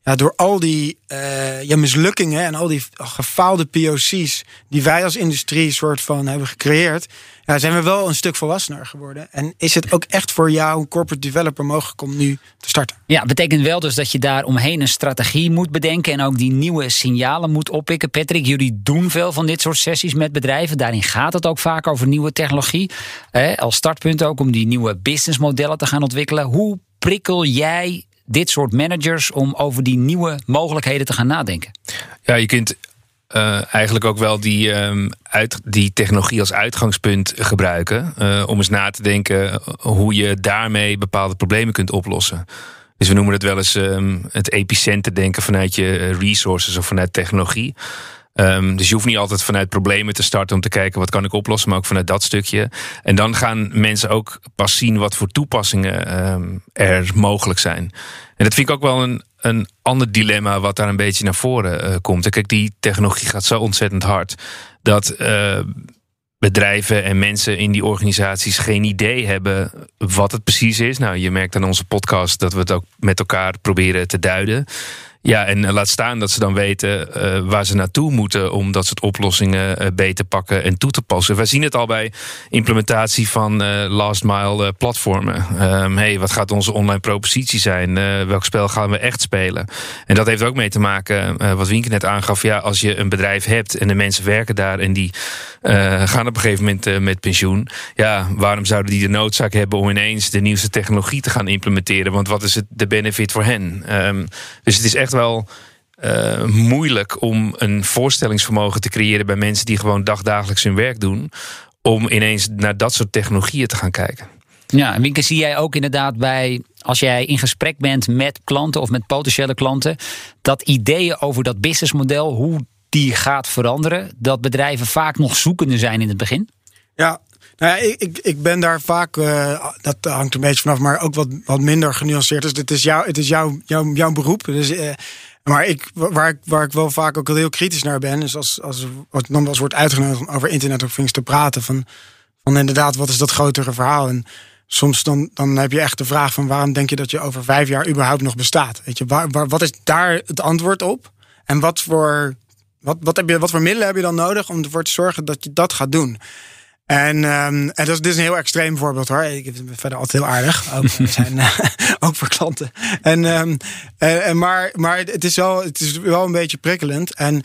ja, 0.03 0.15
door 0.15 0.33
al 0.35 0.59
die 0.59 0.97
uh, 1.07 1.63
ja, 1.63 1.75
mislukkingen 1.75 2.45
en 2.45 2.55
al 2.55 2.67
die 2.67 2.83
gefaalde 2.93 3.65
POC's 3.65 4.43
die 4.69 4.83
wij 4.83 5.03
als 5.03 5.15
industrie 5.15 5.71
soort 5.71 6.01
van 6.01 6.27
hebben 6.27 6.47
gecreëerd, 6.47 7.07
ja, 7.45 7.59
zijn 7.59 7.73
we 7.73 7.81
wel 7.81 8.07
een 8.07 8.15
stuk 8.15 8.35
volwassener 8.35 8.85
geworden. 8.85 9.27
En 9.31 9.53
is 9.57 9.75
het 9.75 9.91
ook 9.91 10.03
echt 10.03 10.31
voor 10.31 10.51
jou, 10.51 10.87
corporate 10.87 11.27
developer, 11.27 11.65
mogelijk 11.65 12.01
om 12.01 12.17
nu 12.17 12.37
te 12.57 12.69
starten? 12.69 12.95
Ja, 13.05 13.25
betekent 13.25 13.61
wel 13.61 13.79
dus 13.79 13.95
dat 13.95 14.11
je 14.11 14.19
daar 14.19 14.43
omheen 14.43 14.81
een 14.81 14.87
strategie 14.87 15.51
moet 15.51 15.71
bedenken 15.71 16.13
en 16.13 16.21
ook 16.21 16.37
die 16.37 16.51
nieuwe 16.51 16.89
signalen 16.89 17.51
moet 17.51 17.69
oppikken. 17.69 18.09
Patrick, 18.09 18.45
jullie 18.45 18.79
doen 18.83 19.09
veel 19.09 19.31
van 19.31 19.45
dit 19.45 19.61
soort 19.61 19.77
sessies 19.77 20.13
met 20.13 20.31
bedrijven. 20.31 20.77
Daarin 20.77 21.03
gaat 21.03 21.33
het 21.33 21.45
ook 21.45 21.59
vaak 21.59 21.87
over 21.87 22.07
nieuwe 22.07 22.31
technologie. 22.31 22.91
Eh, 23.31 23.55
als 23.55 23.75
startpunt 23.75 24.23
ook 24.23 24.39
om 24.39 24.51
die 24.51 24.67
nieuwe 24.67 24.95
businessmodellen 24.95 25.77
te 25.77 25.85
gaan 25.85 26.03
ontwikkelen. 26.03 26.45
Hoe 26.45 26.79
prikkel 26.99 27.45
jij 27.45 28.05
dit 28.33 28.49
soort 28.49 28.71
managers 28.71 29.31
om 29.31 29.53
over 29.53 29.83
die 29.83 29.97
nieuwe 29.97 30.39
mogelijkheden 30.45 31.05
te 31.05 31.13
gaan 31.13 31.27
nadenken? 31.27 31.71
Ja, 32.23 32.35
je 32.35 32.45
kunt 32.45 32.75
uh, 33.35 33.73
eigenlijk 33.73 34.05
ook 34.05 34.17
wel 34.17 34.39
die, 34.39 34.71
um, 34.71 35.09
uit, 35.23 35.59
die 35.63 35.93
technologie 35.93 36.39
als 36.39 36.53
uitgangspunt 36.53 37.33
gebruiken. 37.35 38.13
Uh, 38.19 38.43
om 38.45 38.57
eens 38.57 38.69
na 38.69 38.89
te 38.89 39.01
denken 39.01 39.61
hoe 39.79 40.13
je 40.13 40.35
daarmee 40.35 40.97
bepaalde 40.97 41.35
problemen 41.35 41.73
kunt 41.73 41.91
oplossen. 41.91 42.45
Dus 42.97 43.11
we 43.11 43.17
noemen 43.17 43.33
het 43.33 43.43
wel 43.43 43.57
eens 43.57 43.75
um, 43.75 44.25
het 44.31 44.51
epicenter 44.51 45.15
denken 45.15 45.41
vanuit 45.41 45.75
je 45.75 45.97
eh, 45.97 46.19
resources 46.19 46.77
of 46.77 46.85
vanuit 46.85 47.13
technologie. 47.13 47.75
Um, 48.33 48.75
dus 48.75 48.87
je 48.87 48.93
hoeft 48.93 49.05
niet 49.05 49.17
altijd 49.17 49.43
vanuit 49.43 49.69
problemen 49.69 50.13
te 50.13 50.23
starten 50.23 50.55
om 50.55 50.61
te 50.61 50.69
kijken 50.69 50.99
wat 50.99 51.09
kan 51.09 51.23
ik 51.23 51.33
oplossen, 51.33 51.69
maar 51.69 51.77
ook 51.77 51.85
vanuit 51.85 52.07
dat 52.07 52.23
stukje. 52.23 52.69
En 53.03 53.15
dan 53.15 53.35
gaan 53.35 53.69
mensen 53.73 54.09
ook 54.09 54.39
pas 54.55 54.77
zien 54.77 54.97
wat 54.97 55.15
voor 55.15 55.27
toepassingen 55.27 56.25
um, 56.31 56.63
er 56.73 57.11
mogelijk 57.15 57.59
zijn. 57.59 57.91
En 58.35 58.43
dat 58.45 58.53
vind 58.53 58.69
ik 58.69 58.75
ook 58.75 58.81
wel 58.81 59.03
een, 59.03 59.23
een 59.37 59.67
ander 59.81 60.11
dilemma 60.11 60.59
wat 60.59 60.75
daar 60.75 60.89
een 60.89 60.95
beetje 60.95 61.23
naar 61.23 61.35
voren 61.35 61.89
uh, 61.89 61.95
komt. 62.01 62.29
Kijk, 62.29 62.47
die 62.47 62.75
technologie 62.79 63.29
gaat 63.29 63.43
zo 63.43 63.59
ontzettend 63.59 64.03
hard 64.03 64.35
dat 64.81 65.15
uh, 65.19 65.59
bedrijven 66.37 67.03
en 67.03 67.19
mensen 67.19 67.57
in 67.57 67.71
die 67.71 67.85
organisaties 67.85 68.57
geen 68.57 68.83
idee 68.83 69.25
hebben 69.25 69.71
wat 69.97 70.31
het 70.31 70.43
precies 70.43 70.79
is. 70.79 70.97
Nou, 70.97 71.17
je 71.17 71.31
merkt 71.31 71.55
aan 71.55 71.63
onze 71.63 71.85
podcast 71.85 72.39
dat 72.39 72.53
we 72.53 72.59
het 72.59 72.71
ook 72.71 72.85
met 72.99 73.19
elkaar 73.19 73.53
proberen 73.61 74.07
te 74.07 74.19
duiden. 74.19 74.65
Ja, 75.25 75.45
en 75.45 75.71
laat 75.71 75.87
staan 75.87 76.19
dat 76.19 76.31
ze 76.31 76.39
dan 76.39 76.53
weten 76.53 77.07
uh, 77.17 77.39
waar 77.49 77.65
ze 77.65 77.75
naartoe 77.75 78.11
moeten 78.11 78.53
om 78.53 78.71
dat 78.71 78.85
soort 78.85 79.01
oplossingen 79.01 79.81
uh, 79.81 79.87
beter 79.93 80.25
pakken 80.25 80.63
en 80.63 80.77
toe 80.77 80.91
te 80.91 81.01
passen. 81.01 81.35
Wij 81.35 81.45
zien 81.45 81.61
het 81.61 81.75
al 81.75 81.85
bij 81.85 82.11
implementatie 82.49 83.29
van 83.29 83.63
last 83.87 84.23
mile 84.23 84.73
platformen. 84.73 85.45
Um, 85.83 85.97
hey, 85.97 86.19
wat 86.19 86.31
gaat 86.31 86.51
onze 86.51 86.73
online 86.73 86.99
propositie 86.99 87.59
zijn? 87.59 87.93
welk 88.27 88.45
spel 88.45 88.67
gaan 88.67 88.89
we 88.89 88.97
echt 88.97 89.21
spelen? 89.21 89.67
En 90.05 90.15
dat 90.15 90.27
heeft 90.27 90.43
ook 90.43 90.55
mee 90.55 90.69
te 90.69 90.79
maken, 90.79 91.37
wat 91.57 91.67
Wienke 91.67 91.89
net 91.89 92.05
aangaf. 92.05 92.41
Ja, 92.41 92.57
als 92.57 92.81
je 92.81 92.97
een 92.97 93.09
bedrijf 93.09 93.45
hebt 93.45 93.77
en 93.77 93.87
de 93.87 93.95
mensen 93.95 94.25
werken 94.25 94.55
daar 94.55 94.79
en 94.79 94.93
die 94.93 95.13
gaan 96.05 96.27
op 96.27 96.35
een 96.35 96.41
gegeven 96.41 96.63
moment 96.63 96.99
met 96.99 97.19
pensioen. 97.19 97.67
Ja, 97.95 98.27
waarom 98.35 98.65
zouden 98.65 98.91
die 98.91 99.01
de 99.01 99.09
noodzaak 99.09 99.53
hebben 99.53 99.79
om 99.79 99.89
ineens 99.89 100.29
de 100.29 100.41
nieuwste 100.41 100.69
technologie 100.69 101.21
te 101.21 101.29
gaan 101.29 101.47
implementeren? 101.47 102.11
Want 102.11 102.27
wat 102.27 102.43
is 102.43 102.55
het 102.55 102.65
de 102.69 102.87
benefit 102.87 103.31
voor 103.31 103.43
hen? 103.43 103.83
Um, 104.05 104.27
dus 104.63 104.75
het 104.75 104.85
is 104.85 104.95
echt 104.95 105.11
wel 105.13 105.47
uh, 106.03 106.43
moeilijk 106.43 107.21
om 107.21 107.53
een 107.57 107.83
voorstellingsvermogen 107.83 108.81
te 108.81 108.89
creëren 108.89 109.25
bij 109.25 109.35
mensen 109.35 109.65
die 109.65 109.77
gewoon 109.77 110.03
dagdagelijks 110.03 110.63
hun 110.63 110.75
werk 110.75 110.99
doen 110.99 111.31
om 111.81 112.09
ineens 112.09 112.47
naar 112.55 112.77
dat 112.77 112.93
soort 112.93 113.11
technologieën 113.11 113.67
te 113.67 113.75
gaan 113.75 113.91
kijken. 113.91 114.27
Ja, 114.67 114.93
en 114.93 115.01
Winke, 115.01 115.21
zie 115.21 115.37
jij 115.37 115.57
ook 115.57 115.75
inderdaad 115.75 116.17
bij, 116.17 116.61
als 116.77 116.99
jij 116.99 117.25
in 117.25 117.37
gesprek 117.37 117.77
bent 117.77 118.07
met 118.07 118.39
klanten 118.43 118.81
of 118.81 118.89
met 118.89 119.05
potentiële 119.07 119.53
klanten, 119.53 119.95
dat 120.41 120.61
ideeën 120.61 121.19
over 121.19 121.43
dat 121.43 121.61
businessmodel, 121.61 122.33
hoe 122.33 122.65
die 122.89 123.15
gaat 123.15 123.47
veranderen, 123.47 124.11
dat 124.17 124.41
bedrijven 124.41 124.85
vaak 124.85 125.17
nog 125.17 125.35
zoekende 125.35 125.77
zijn 125.77 126.01
in 126.01 126.07
het 126.07 126.17
begin? 126.17 126.49
Ja, 126.95 127.21
nou 127.55 127.71
ja, 127.71 127.95
ik, 127.97 128.19
ik, 128.21 128.41
ben 128.41 128.59
daar 128.59 128.81
vaak, 128.81 129.17
uh, 129.17 129.65
dat 129.81 129.97
hangt 130.01 130.35
een 130.35 130.41
beetje 130.41 130.61
vanaf, 130.61 130.79
maar 130.79 130.99
ook 130.99 131.15
wat, 131.15 131.27
wat 131.45 131.59
minder 131.59 131.93
genuanceerd. 131.93 132.41
Dus 132.41 132.51
het 132.51 132.71
is, 132.71 132.83
jou, 132.83 133.05
het 133.05 133.17
is 133.17 133.27
jouw, 133.27 133.59
jouw, 133.65 134.11
beroep. 134.11 134.43
Dus, 134.43 134.71
uh, 134.71 134.93
maar 135.43 135.65
ik, 135.65 135.91
waar, 135.93 136.29
ik, 136.29 136.37
waar 136.43 136.63
ik 136.63 136.71
wel 136.71 136.91
vaak 136.91 137.17
ook 137.17 137.27
heel 137.27 137.49
kritisch 137.49 137.83
naar 137.83 137.99
ben, 137.99 138.21
is 138.21 138.35
als, 138.35 138.61
als 138.61 138.87
wat 139.09 139.25
dan 139.29 139.47
eens 139.47 139.59
wordt 139.59 139.73
uitgenodigd 139.73 140.19
om 140.19 140.35
over 140.35 140.49
Internet 140.49 140.83
of 140.83 140.93
Things 140.93 141.11
te 141.11 141.21
praten. 141.21 141.61
Van, 141.61 141.85
van 142.43 142.57
inderdaad, 142.57 142.95
wat 142.95 143.09
is 143.09 143.17
dat 143.17 143.31
grotere 143.31 143.73
verhaal? 143.73 144.07
En 144.07 144.25
soms 144.67 145.03
dan, 145.03 145.29
dan 145.33 145.55
heb 145.55 145.71
je 145.71 145.81
echt 145.81 145.97
de 145.97 146.05
vraag 146.05 146.33
van 146.33 146.47
waarom 146.47 146.73
denk 146.73 146.89
je 146.89 146.95
dat 146.95 147.11
je 147.11 147.19
over 147.19 147.43
vijf 147.43 147.67
jaar 147.67 147.87
überhaupt 147.87 148.21
nog 148.21 148.35
bestaat? 148.35 148.81
Weet 148.85 148.97
je, 148.97 149.05
waar, 149.05 149.29
waar, 149.29 149.47
wat 149.47 149.61
is 149.61 149.71
daar 149.83 150.21
het 150.25 150.41
antwoord 150.41 150.81
op? 150.81 151.11
En 151.45 151.59
wat 151.59 151.81
voor, 151.81 152.35
wat, 152.79 152.97
wat, 152.99 153.15
heb 153.15 153.29
je, 153.29 153.39
wat 153.39 153.51
voor 153.51 153.61
middelen 153.61 153.87
heb 153.87 153.95
je 153.95 154.01
dan 154.01 154.15
nodig 154.15 154.49
om 154.49 154.63
ervoor 154.63 154.83
te 154.83 154.91
zorgen 154.91 155.25
dat 155.25 155.43
je 155.43 155.53
dat 155.53 155.73
gaat 155.73 155.91
doen? 155.91 156.17
En, 156.85 157.23
um, 157.23 157.69
en 157.69 157.85
dat 157.85 157.87
is, 157.87 158.01
dit 158.01 158.11
is 158.11 158.17
een 158.17 158.23
heel 158.23 158.37
extreem 158.37 158.77
voorbeeld 158.77 159.07
hoor. 159.07 159.23
Ik 159.23 159.43
vind 159.43 159.69
het 159.69 159.79
verder 159.79 159.97
altijd 159.97 160.23
heel 160.23 160.31
aardig. 160.31 160.65
Ook, 160.75 160.87
we 160.87 161.07
zijn, 161.07 161.37
uh, 161.37 161.59
ook 162.05 162.15
voor 162.15 162.27
klanten. 162.27 162.71
En, 163.01 163.25
um, 163.25 163.57
en, 163.97 164.37
maar, 164.37 164.71
maar 164.73 164.97
het, 164.97 165.23
is 165.23 165.35
wel, 165.35 165.63
het 165.63 165.79
is 165.79 165.97
wel 165.97 166.25
een 166.25 166.31
beetje 166.31 166.57
prikkelend. 166.57 167.15
En 167.15 167.43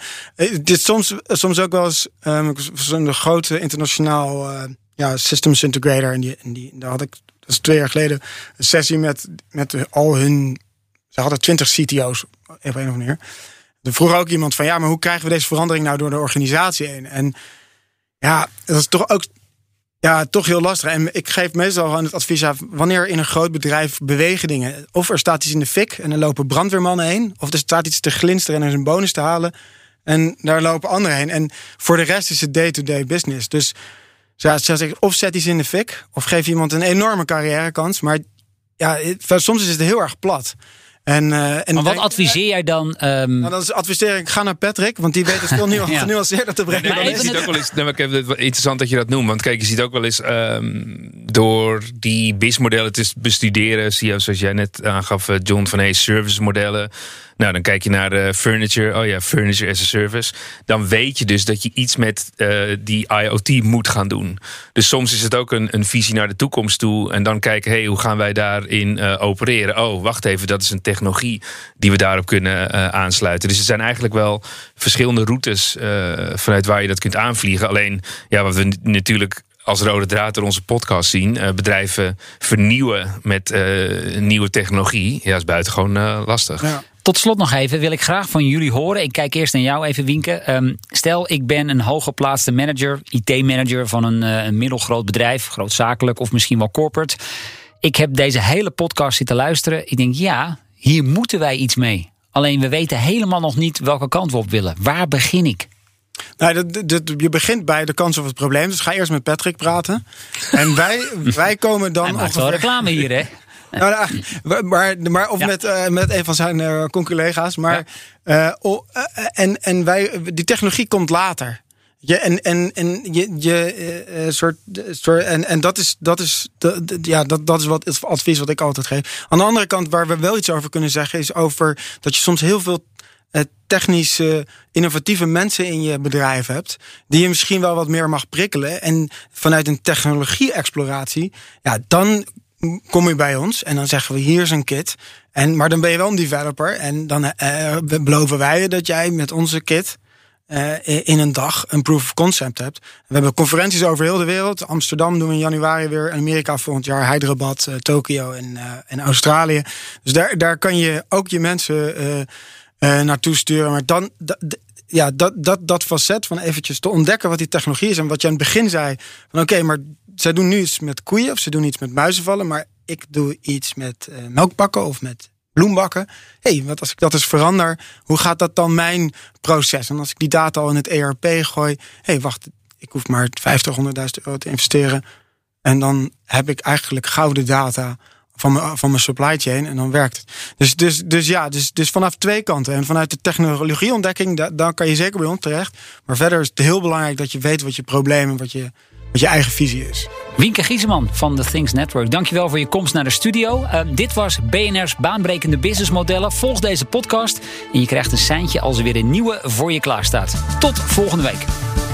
dit 0.62 0.80
soms, 0.80 1.14
soms 1.22 1.58
ook 1.58 1.72
wel 1.72 1.84
eens 1.84 2.08
um, 2.22 2.54
zo'n 2.74 3.14
grote 3.14 3.60
internationaal 3.60 4.52
uh, 4.52 4.62
ja, 4.94 5.16
systems 5.16 5.62
integrator. 5.62 6.12
En, 6.12 6.20
die, 6.20 6.36
en 6.42 6.52
die, 6.52 6.70
daar 6.74 6.90
had 6.90 7.02
ik, 7.02 7.10
dat 7.40 7.48
is 7.48 7.58
twee 7.58 7.76
jaar 7.76 7.90
geleden, 7.90 8.20
een 8.56 8.64
sessie 8.64 8.98
met, 8.98 9.28
met 9.50 9.74
al 9.90 10.16
hun. 10.16 10.60
Ze 11.08 11.20
hadden 11.20 11.40
twintig 11.40 11.70
CTO's 11.70 12.22
op 12.22 12.30
een 12.46 12.70
of 12.70 12.76
andere 12.76 12.96
manier. 12.96 13.18
Er 13.82 13.92
vroeg 13.92 14.14
ook 14.14 14.28
iemand 14.28 14.54
van 14.54 14.64
ja, 14.64 14.78
maar 14.78 14.88
hoe 14.88 14.98
krijgen 14.98 15.24
we 15.24 15.34
deze 15.34 15.46
verandering 15.46 15.84
nou 15.84 15.98
door 15.98 16.10
de 16.10 16.18
organisatie 16.18 16.86
heen? 16.86 17.06
En 17.06 17.34
ja, 18.18 18.48
dat 18.64 18.76
is 18.76 18.86
toch 18.86 19.08
ook 19.08 19.24
ja, 20.00 20.24
toch 20.24 20.46
heel 20.46 20.60
lastig. 20.60 20.90
En 20.90 21.14
ik 21.14 21.28
geef 21.28 21.52
meestal 21.52 21.84
gewoon 21.84 22.04
het 22.04 22.14
advies 22.14 22.44
aan 22.44 22.56
wanneer 22.60 23.08
in 23.08 23.18
een 23.18 23.24
groot 23.24 23.52
bedrijf 23.52 23.98
bewegen 23.98 24.48
dingen. 24.48 24.86
Of 24.92 25.10
er 25.10 25.18
staat 25.18 25.44
iets 25.44 25.52
in 25.52 25.60
de 25.60 25.66
fik 25.66 25.92
en 25.92 26.12
er 26.12 26.18
lopen 26.18 26.46
brandweermannen 26.46 27.06
heen. 27.06 27.34
Of 27.38 27.52
er 27.52 27.58
staat 27.58 27.86
iets 27.86 28.00
te 28.00 28.10
glinsteren 28.10 28.60
en 28.60 28.62
er 28.62 28.72
is 28.72 28.78
een 28.78 28.84
bonus 28.84 29.12
te 29.12 29.20
halen. 29.20 29.54
En 30.04 30.36
daar 30.40 30.62
lopen 30.62 30.88
anderen 30.88 31.16
heen. 31.16 31.30
En 31.30 31.50
voor 31.76 31.96
de 31.96 32.02
rest 32.02 32.30
is 32.30 32.40
het 32.40 32.54
day-to-day 32.54 33.04
business. 33.04 33.48
Dus 33.48 33.74
of 34.98 35.14
zet 35.14 35.34
iets 35.34 35.46
in 35.46 35.58
de 35.58 35.64
fik, 35.64 36.04
of 36.12 36.24
geef 36.24 36.46
iemand 36.46 36.72
een 36.72 36.82
enorme 36.82 37.24
carrièrekans. 37.24 38.00
Maar 38.00 38.18
ja, 38.76 38.98
soms 39.18 39.62
is 39.62 39.68
het 39.68 39.80
heel 39.80 40.00
erg 40.00 40.18
plat. 40.18 40.54
En, 41.08 41.30
uh, 41.30 41.68
en 41.68 41.74
maar 41.74 41.82
wat 41.82 41.96
adviseer 41.96 42.48
jij 42.48 42.62
dan? 42.62 42.86
Um... 42.86 43.38
Nou, 43.38 43.50
dan 43.50 43.60
is 43.60 43.72
adviseer 43.72 44.16
ik 44.16 44.28
ga 44.28 44.42
naar 44.42 44.54
Patrick, 44.54 44.98
want 44.98 45.14
die 45.14 45.24
weet 45.24 45.40
het 45.40 45.48
veel 45.48 45.66
nu 45.66 45.74
ja. 45.86 45.98
genuanceerder 45.98 46.54
te 46.54 46.64
brengen. 46.64 46.94
Nee, 46.94 47.10
je 47.10 47.18
ziet 47.18 47.36
ook 47.36 47.44
wel 47.44 47.54
eens, 47.54 47.72
nou, 47.72 47.88
ik 47.88 47.98
heb 47.98 48.12
het 48.12 48.28
interessant 48.28 48.78
dat 48.78 48.88
je 48.88 48.96
dat 48.96 49.08
noemt, 49.08 49.28
want 49.28 49.42
kijk, 49.42 49.60
je 49.60 49.66
ziet 49.66 49.80
ook 49.80 49.92
wel 49.92 50.04
eens 50.04 50.20
um, 50.24 51.10
door 51.12 51.82
die 51.94 52.34
BIS-modellen 52.34 52.92
te 52.92 53.12
bestuderen, 53.16 53.92
zie 53.92 54.12
je, 54.12 54.18
zoals 54.18 54.40
jij 54.40 54.52
net 54.52 54.84
aangaf, 54.84 55.28
John 55.42 55.66
van 55.66 55.78
Hayes, 55.78 56.02
service 56.02 56.42
modellen. 56.42 56.90
Nou, 57.38 57.52
dan 57.52 57.62
kijk 57.62 57.82
je 57.82 57.90
naar 57.90 58.12
uh, 58.12 58.32
furniture. 58.32 58.98
Oh 58.98 59.06
ja, 59.06 59.20
furniture 59.20 59.70
as 59.70 59.80
a 59.80 59.84
service. 59.84 60.32
Dan 60.64 60.88
weet 60.88 61.18
je 61.18 61.24
dus 61.24 61.44
dat 61.44 61.62
je 61.62 61.70
iets 61.74 61.96
met 61.96 62.30
uh, 62.36 62.76
die 62.80 63.06
IoT 63.22 63.62
moet 63.62 63.88
gaan 63.88 64.08
doen. 64.08 64.38
Dus 64.72 64.88
soms 64.88 65.12
is 65.12 65.22
het 65.22 65.34
ook 65.34 65.52
een, 65.52 65.68
een 65.70 65.84
visie 65.84 66.14
naar 66.14 66.28
de 66.28 66.36
toekomst 66.36 66.78
toe. 66.78 67.12
En 67.12 67.22
dan 67.22 67.40
kijken, 67.40 67.70
hey, 67.70 67.84
hoe 67.86 67.98
gaan 67.98 68.16
wij 68.16 68.32
daarin 68.32 68.98
uh, 68.98 69.16
opereren? 69.18 69.78
Oh, 69.84 70.02
wacht 70.02 70.24
even, 70.24 70.46
dat 70.46 70.62
is 70.62 70.70
een 70.70 70.80
technologie 70.80 71.42
die 71.76 71.90
we 71.90 71.96
daarop 71.96 72.26
kunnen 72.26 72.72
aansluiten. 72.92 73.48
Dus 73.48 73.58
er 73.58 73.64
zijn 73.64 73.80
eigenlijk 73.80 74.14
wel 74.14 74.42
verschillende 74.74 75.24
routes 75.24 75.76
vanuit 76.34 76.66
waar 76.66 76.82
je 76.82 76.88
dat 76.88 76.98
kunt 76.98 77.16
aanvliegen. 77.16 77.68
Alleen, 77.68 78.00
ja, 78.28 78.42
wat 78.42 78.54
we 78.54 78.72
natuurlijk 78.82 79.42
als 79.62 79.80
rode 79.80 80.06
draad 80.06 80.34
door 80.34 80.44
onze 80.44 80.62
podcast 80.62 81.10
zien. 81.10 81.38
Bedrijven 81.54 82.18
vernieuwen 82.38 83.20
met 83.22 83.54
nieuwe 84.18 84.50
technologie. 84.50 85.20
Ja, 85.22 85.36
is 85.36 85.44
buitengewoon 85.44 85.96
uh, 85.96 86.22
lastig. 86.26 86.62
Ja. 86.62 86.82
Tot 87.08 87.18
slot 87.18 87.38
nog 87.38 87.52
even 87.52 87.78
wil 87.78 87.92
ik 87.92 88.00
graag 88.00 88.28
van 88.28 88.46
jullie 88.46 88.72
horen. 88.72 89.02
Ik 89.02 89.12
kijk 89.12 89.34
eerst 89.34 89.52
naar 89.52 89.62
jou 89.62 89.86
even, 89.86 90.04
Wienke. 90.04 90.52
Um, 90.52 90.78
stel, 90.88 91.32
ik 91.32 91.46
ben 91.46 91.68
een 91.68 91.80
hooggeplaatste 91.80 92.52
manager, 92.52 93.00
IT-manager 93.08 93.88
van 93.88 94.04
een, 94.04 94.22
uh, 94.22 94.44
een 94.44 94.58
middelgroot 94.58 95.04
bedrijf, 95.04 95.46
grootzakelijk 95.46 96.20
of 96.20 96.32
misschien 96.32 96.58
wel 96.58 96.70
corporate. 96.70 97.16
Ik 97.80 97.96
heb 97.96 98.14
deze 98.14 98.40
hele 98.40 98.70
podcast 98.70 99.16
zitten 99.16 99.36
luisteren. 99.36 99.90
Ik 99.90 99.96
denk, 99.96 100.14
ja, 100.14 100.58
hier 100.74 101.04
moeten 101.04 101.38
wij 101.38 101.56
iets 101.56 101.76
mee. 101.76 102.10
Alleen 102.30 102.60
we 102.60 102.68
weten 102.68 102.98
helemaal 102.98 103.40
nog 103.40 103.56
niet 103.56 103.78
welke 103.78 104.08
kant 104.08 104.30
we 104.30 104.36
op 104.36 104.50
willen. 104.50 104.76
Waar 104.80 105.08
begin 105.08 105.46
ik? 105.46 105.68
Nou, 106.36 106.54
dat, 106.54 106.88
dat, 106.88 107.14
je 107.16 107.28
begint 107.28 107.64
bij 107.64 107.84
de 107.84 107.94
kans 107.94 108.18
of 108.18 108.24
het 108.24 108.34
probleem. 108.34 108.68
Dus 108.68 108.80
ga 108.80 108.92
eerst 108.92 109.10
met 109.10 109.22
Patrick 109.22 109.56
praten. 109.56 110.06
En 110.50 110.74
wij, 110.74 111.08
wij 111.34 111.56
komen 111.56 111.92
dan. 111.92 112.04
Hij 112.04 112.12
maakt 112.12 112.24
ongeveer... 112.24 112.42
wel 112.42 112.50
reclame 112.50 112.90
hier, 112.90 113.10
hè? 113.10 113.22
Nou, 113.78 114.08
nou, 114.42 114.64
maar, 114.64 114.96
maar, 115.10 115.30
of 115.30 115.46
met, 115.46 115.64
uh, 115.64 115.86
met 115.86 116.10
een 116.10 116.24
van 116.24 116.34
zijn 116.34 116.58
uh, 116.58 116.84
conculega's. 116.84 117.56
Maar, 117.56 117.86
ja. 118.24 118.48
uh, 118.48 118.54
oh, 118.60 118.86
en, 119.32 119.62
en 119.62 119.84
wij, 119.84 120.20
die 120.34 120.44
technologie 120.44 120.88
komt 120.88 121.10
later. 121.10 121.60
Je, 121.98 122.16
en 122.18 122.40
en, 122.40 122.72
en 122.74 123.12
je, 123.12 123.36
je 123.38 124.26
soort, 124.28 124.56
soort. 124.90 125.24
En, 125.24 125.44
en 125.44 125.60
dat 125.60 125.78
is, 125.78 125.96
dat 125.98 126.20
is, 126.20 126.48
de, 126.58 126.98
ja, 127.02 127.24
dat, 127.24 127.46
dat 127.46 127.60
is 127.60 127.66
wat 127.66 127.84
het 127.84 128.04
advies 128.04 128.38
wat 128.38 128.48
ik 128.48 128.60
altijd 128.60 128.86
geef. 128.86 129.26
Aan 129.28 129.38
de 129.38 129.44
andere 129.44 129.66
kant, 129.66 129.88
waar 129.88 130.06
we 130.06 130.16
wel 130.16 130.36
iets 130.36 130.50
over 130.50 130.70
kunnen 130.70 130.90
zeggen, 130.90 131.18
is 131.18 131.34
over 131.34 131.78
dat 132.00 132.14
je 132.14 132.20
soms 132.20 132.40
heel 132.40 132.60
veel 132.60 132.84
technische, 133.68 134.46
innovatieve 134.72 135.26
mensen 135.26 135.66
in 135.66 135.82
je 135.82 135.98
bedrijf 135.98 136.46
hebt, 136.46 136.76
die 137.08 137.20
je 137.20 137.28
misschien 137.28 137.60
wel 137.60 137.74
wat 137.74 137.88
meer 137.88 138.08
mag 138.08 138.28
prikkelen. 138.28 138.82
En 138.82 139.10
vanuit 139.30 139.68
een 139.68 139.82
technologie-exploratie, 139.82 141.32
ja, 141.62 141.78
dan 141.88 142.26
kom 142.90 143.08
je 143.08 143.14
bij 143.14 143.36
ons 143.36 143.62
en 143.62 143.74
dan 143.74 143.86
zeggen 143.86 144.14
we 144.14 144.20
hier 144.20 144.42
is 144.42 144.50
een 144.50 144.64
kit. 144.64 144.94
En, 145.32 145.56
maar 145.56 145.68
dan 145.68 145.80
ben 145.80 145.90
je 145.90 145.96
wel 145.96 146.08
een 146.08 146.16
developer 146.16 146.76
en 146.76 147.06
dan 147.06 147.24
uh, 147.42 147.76
beloven 148.02 148.38
wij 148.38 148.60
je 148.60 148.68
dat 148.68 148.86
jij 148.86 149.10
met 149.10 149.32
onze 149.32 149.60
kit 149.60 149.98
uh, 150.48 150.72
in 151.04 151.18
een 151.18 151.32
dag 151.32 151.64
een 151.68 151.82
proof 151.82 152.02
of 152.02 152.14
concept 152.14 152.58
hebt. 152.58 152.78
We 152.78 153.14
hebben 153.14 153.34
conferenties 153.34 153.84
over 153.84 154.04
heel 154.04 154.18
de 154.18 154.24
wereld. 154.24 154.66
Amsterdam 154.66 155.18
doen 155.18 155.28
we 155.28 155.34
in 155.34 155.40
januari 155.40 155.88
weer, 155.88 156.12
Amerika 156.12 156.56
volgend 156.56 156.84
jaar, 156.84 157.12
Hyderabad, 157.12 157.68
Tokio 157.78 158.32
en, 158.32 158.58
en 158.86 159.00
Australië. 159.00 159.62
Dus 160.02 160.12
daar, 160.12 160.38
daar 160.38 160.58
kan 160.58 160.76
je 160.76 161.04
ook 161.08 161.28
je 161.28 161.40
mensen 161.40 162.26
naartoe 162.78 163.36
sturen. 163.36 163.70
Maar 163.70 163.84
dan, 163.84 164.10
ja, 164.90 165.10
dat, 165.10 165.32
dat, 165.36 165.68
dat 165.68 165.84
facet 165.84 166.26
van 166.26 166.38
eventjes 166.38 166.80
te 166.80 166.88
ontdekken 166.88 167.28
wat 167.28 167.38
die 167.38 167.48
technologie 167.48 167.88
is 167.88 167.98
en 167.98 168.06
wat 168.06 168.20
je 168.20 168.28
aan 168.28 168.34
het 168.34 168.42
begin 168.42 168.70
zei. 168.70 168.96
Van 169.30 169.40
oké, 169.40 169.62
maar 169.62 169.78
zij 170.14 170.32
doen 170.32 170.48
nu 170.48 170.58
iets 170.58 170.78
met 170.78 171.02
koeien 171.02 171.32
of 171.32 171.38
ze 171.38 171.50
doen 171.50 171.64
iets 171.64 171.78
met 171.78 171.92
muizenvallen, 171.92 172.46
maar 172.46 172.64
ik 172.84 173.04
doe 173.08 173.38
iets 173.40 173.74
met 173.74 174.08
uh, 174.10 174.16
melkbakken 174.28 174.86
of 174.86 175.02
met 175.02 175.30
bloembakken. 175.52 176.06
Hé, 176.40 176.56
hey, 176.56 176.64
wat 176.64 176.80
als 176.80 176.90
ik 176.90 176.98
dat 176.98 177.12
eens 177.12 177.26
verander, 177.26 177.80
hoe 178.02 178.18
gaat 178.18 178.38
dat 178.38 178.56
dan 178.56 178.74
mijn 178.74 179.12
proces? 179.40 179.90
En 179.90 179.98
als 179.98 180.10
ik 180.10 180.18
die 180.18 180.28
data 180.28 180.60
al 180.60 180.70
in 180.70 180.76
het 180.76 180.88
ERP 180.88 181.26
gooi, 181.40 181.76
hé, 181.78 182.12
hey, 182.12 182.20
wacht, 182.20 182.46
ik 182.78 182.92
hoef 182.92 183.08
maar 183.08 183.28
50, 183.40 183.76
100.000 183.76 183.84
euro 184.24 184.38
te 184.38 184.50
investeren. 184.50 185.04
En 185.60 185.78
dan 185.78 186.12
heb 186.24 186.48
ik 186.48 186.60
eigenlijk 186.60 187.06
gouden 187.06 187.46
data 187.46 187.96
van 188.40 188.52
mijn, 188.52 188.78
van 188.78 188.90
mijn 188.90 189.02
supply 189.02 189.36
chain 189.38 189.66
en 189.66 189.76
dan 189.76 189.90
werkt 189.90 190.16
het. 190.16 190.32
Dus, 190.56 190.76
dus, 190.76 191.02
dus 191.04 191.26
ja, 191.26 191.48
dus, 191.48 191.72
dus 191.72 191.90
vanaf 191.90 192.14
twee 192.14 192.42
kanten. 192.42 192.74
En 192.74 192.84
vanuit 192.84 193.10
de 193.10 193.18
technologieontdekking, 193.20 194.36
da, 194.36 194.50
dan 194.50 194.74
kan 194.74 194.88
je 194.88 194.96
zeker 194.96 195.18
bij 195.18 195.28
ons 195.28 195.40
terecht. 195.40 195.76
Maar 196.04 196.16
verder 196.16 196.40
is 196.40 196.48
het 196.48 196.58
heel 196.58 196.80
belangrijk 196.80 197.16
dat 197.16 197.32
je 197.32 197.38
weet 197.38 197.62
wat 197.62 197.76
je 197.76 197.82
probleem 197.82 198.30
en 198.30 198.36
wat 198.36 198.52
je, 198.52 198.70
wat 199.12 199.20
je 199.20 199.26
eigen 199.26 199.52
visie 199.52 199.88
is. 199.88 200.08
Wienke 200.36 200.62
Gieseman 200.62 201.08
van 201.12 201.36
The 201.36 201.44
Things 201.44 201.72
Network, 201.72 202.10
dankjewel 202.10 202.48
voor 202.48 202.58
je 202.58 202.66
komst 202.66 202.94
naar 202.94 203.04
de 203.04 203.10
studio. 203.10 203.62
Uh, 203.62 203.80
dit 203.94 204.14
was 204.14 204.38
BNR's 204.50 204.96
baanbrekende 204.96 205.58
businessmodellen. 205.58 206.32
Volg 206.32 206.60
deze 206.60 206.84
podcast 206.84 207.40
en 207.72 207.80
je 207.80 207.86
krijgt 207.86 208.12
een 208.12 208.18
seintje 208.18 208.60
als 208.60 208.78
er 208.78 208.84
weer 208.84 208.96
een 208.96 209.10
nieuwe 209.10 209.40
voor 209.42 209.72
je 209.72 209.80
klaar 209.80 210.04
staat. 210.04 210.44
Tot 210.60 210.78
volgende 210.78 211.24
week. 211.24 211.86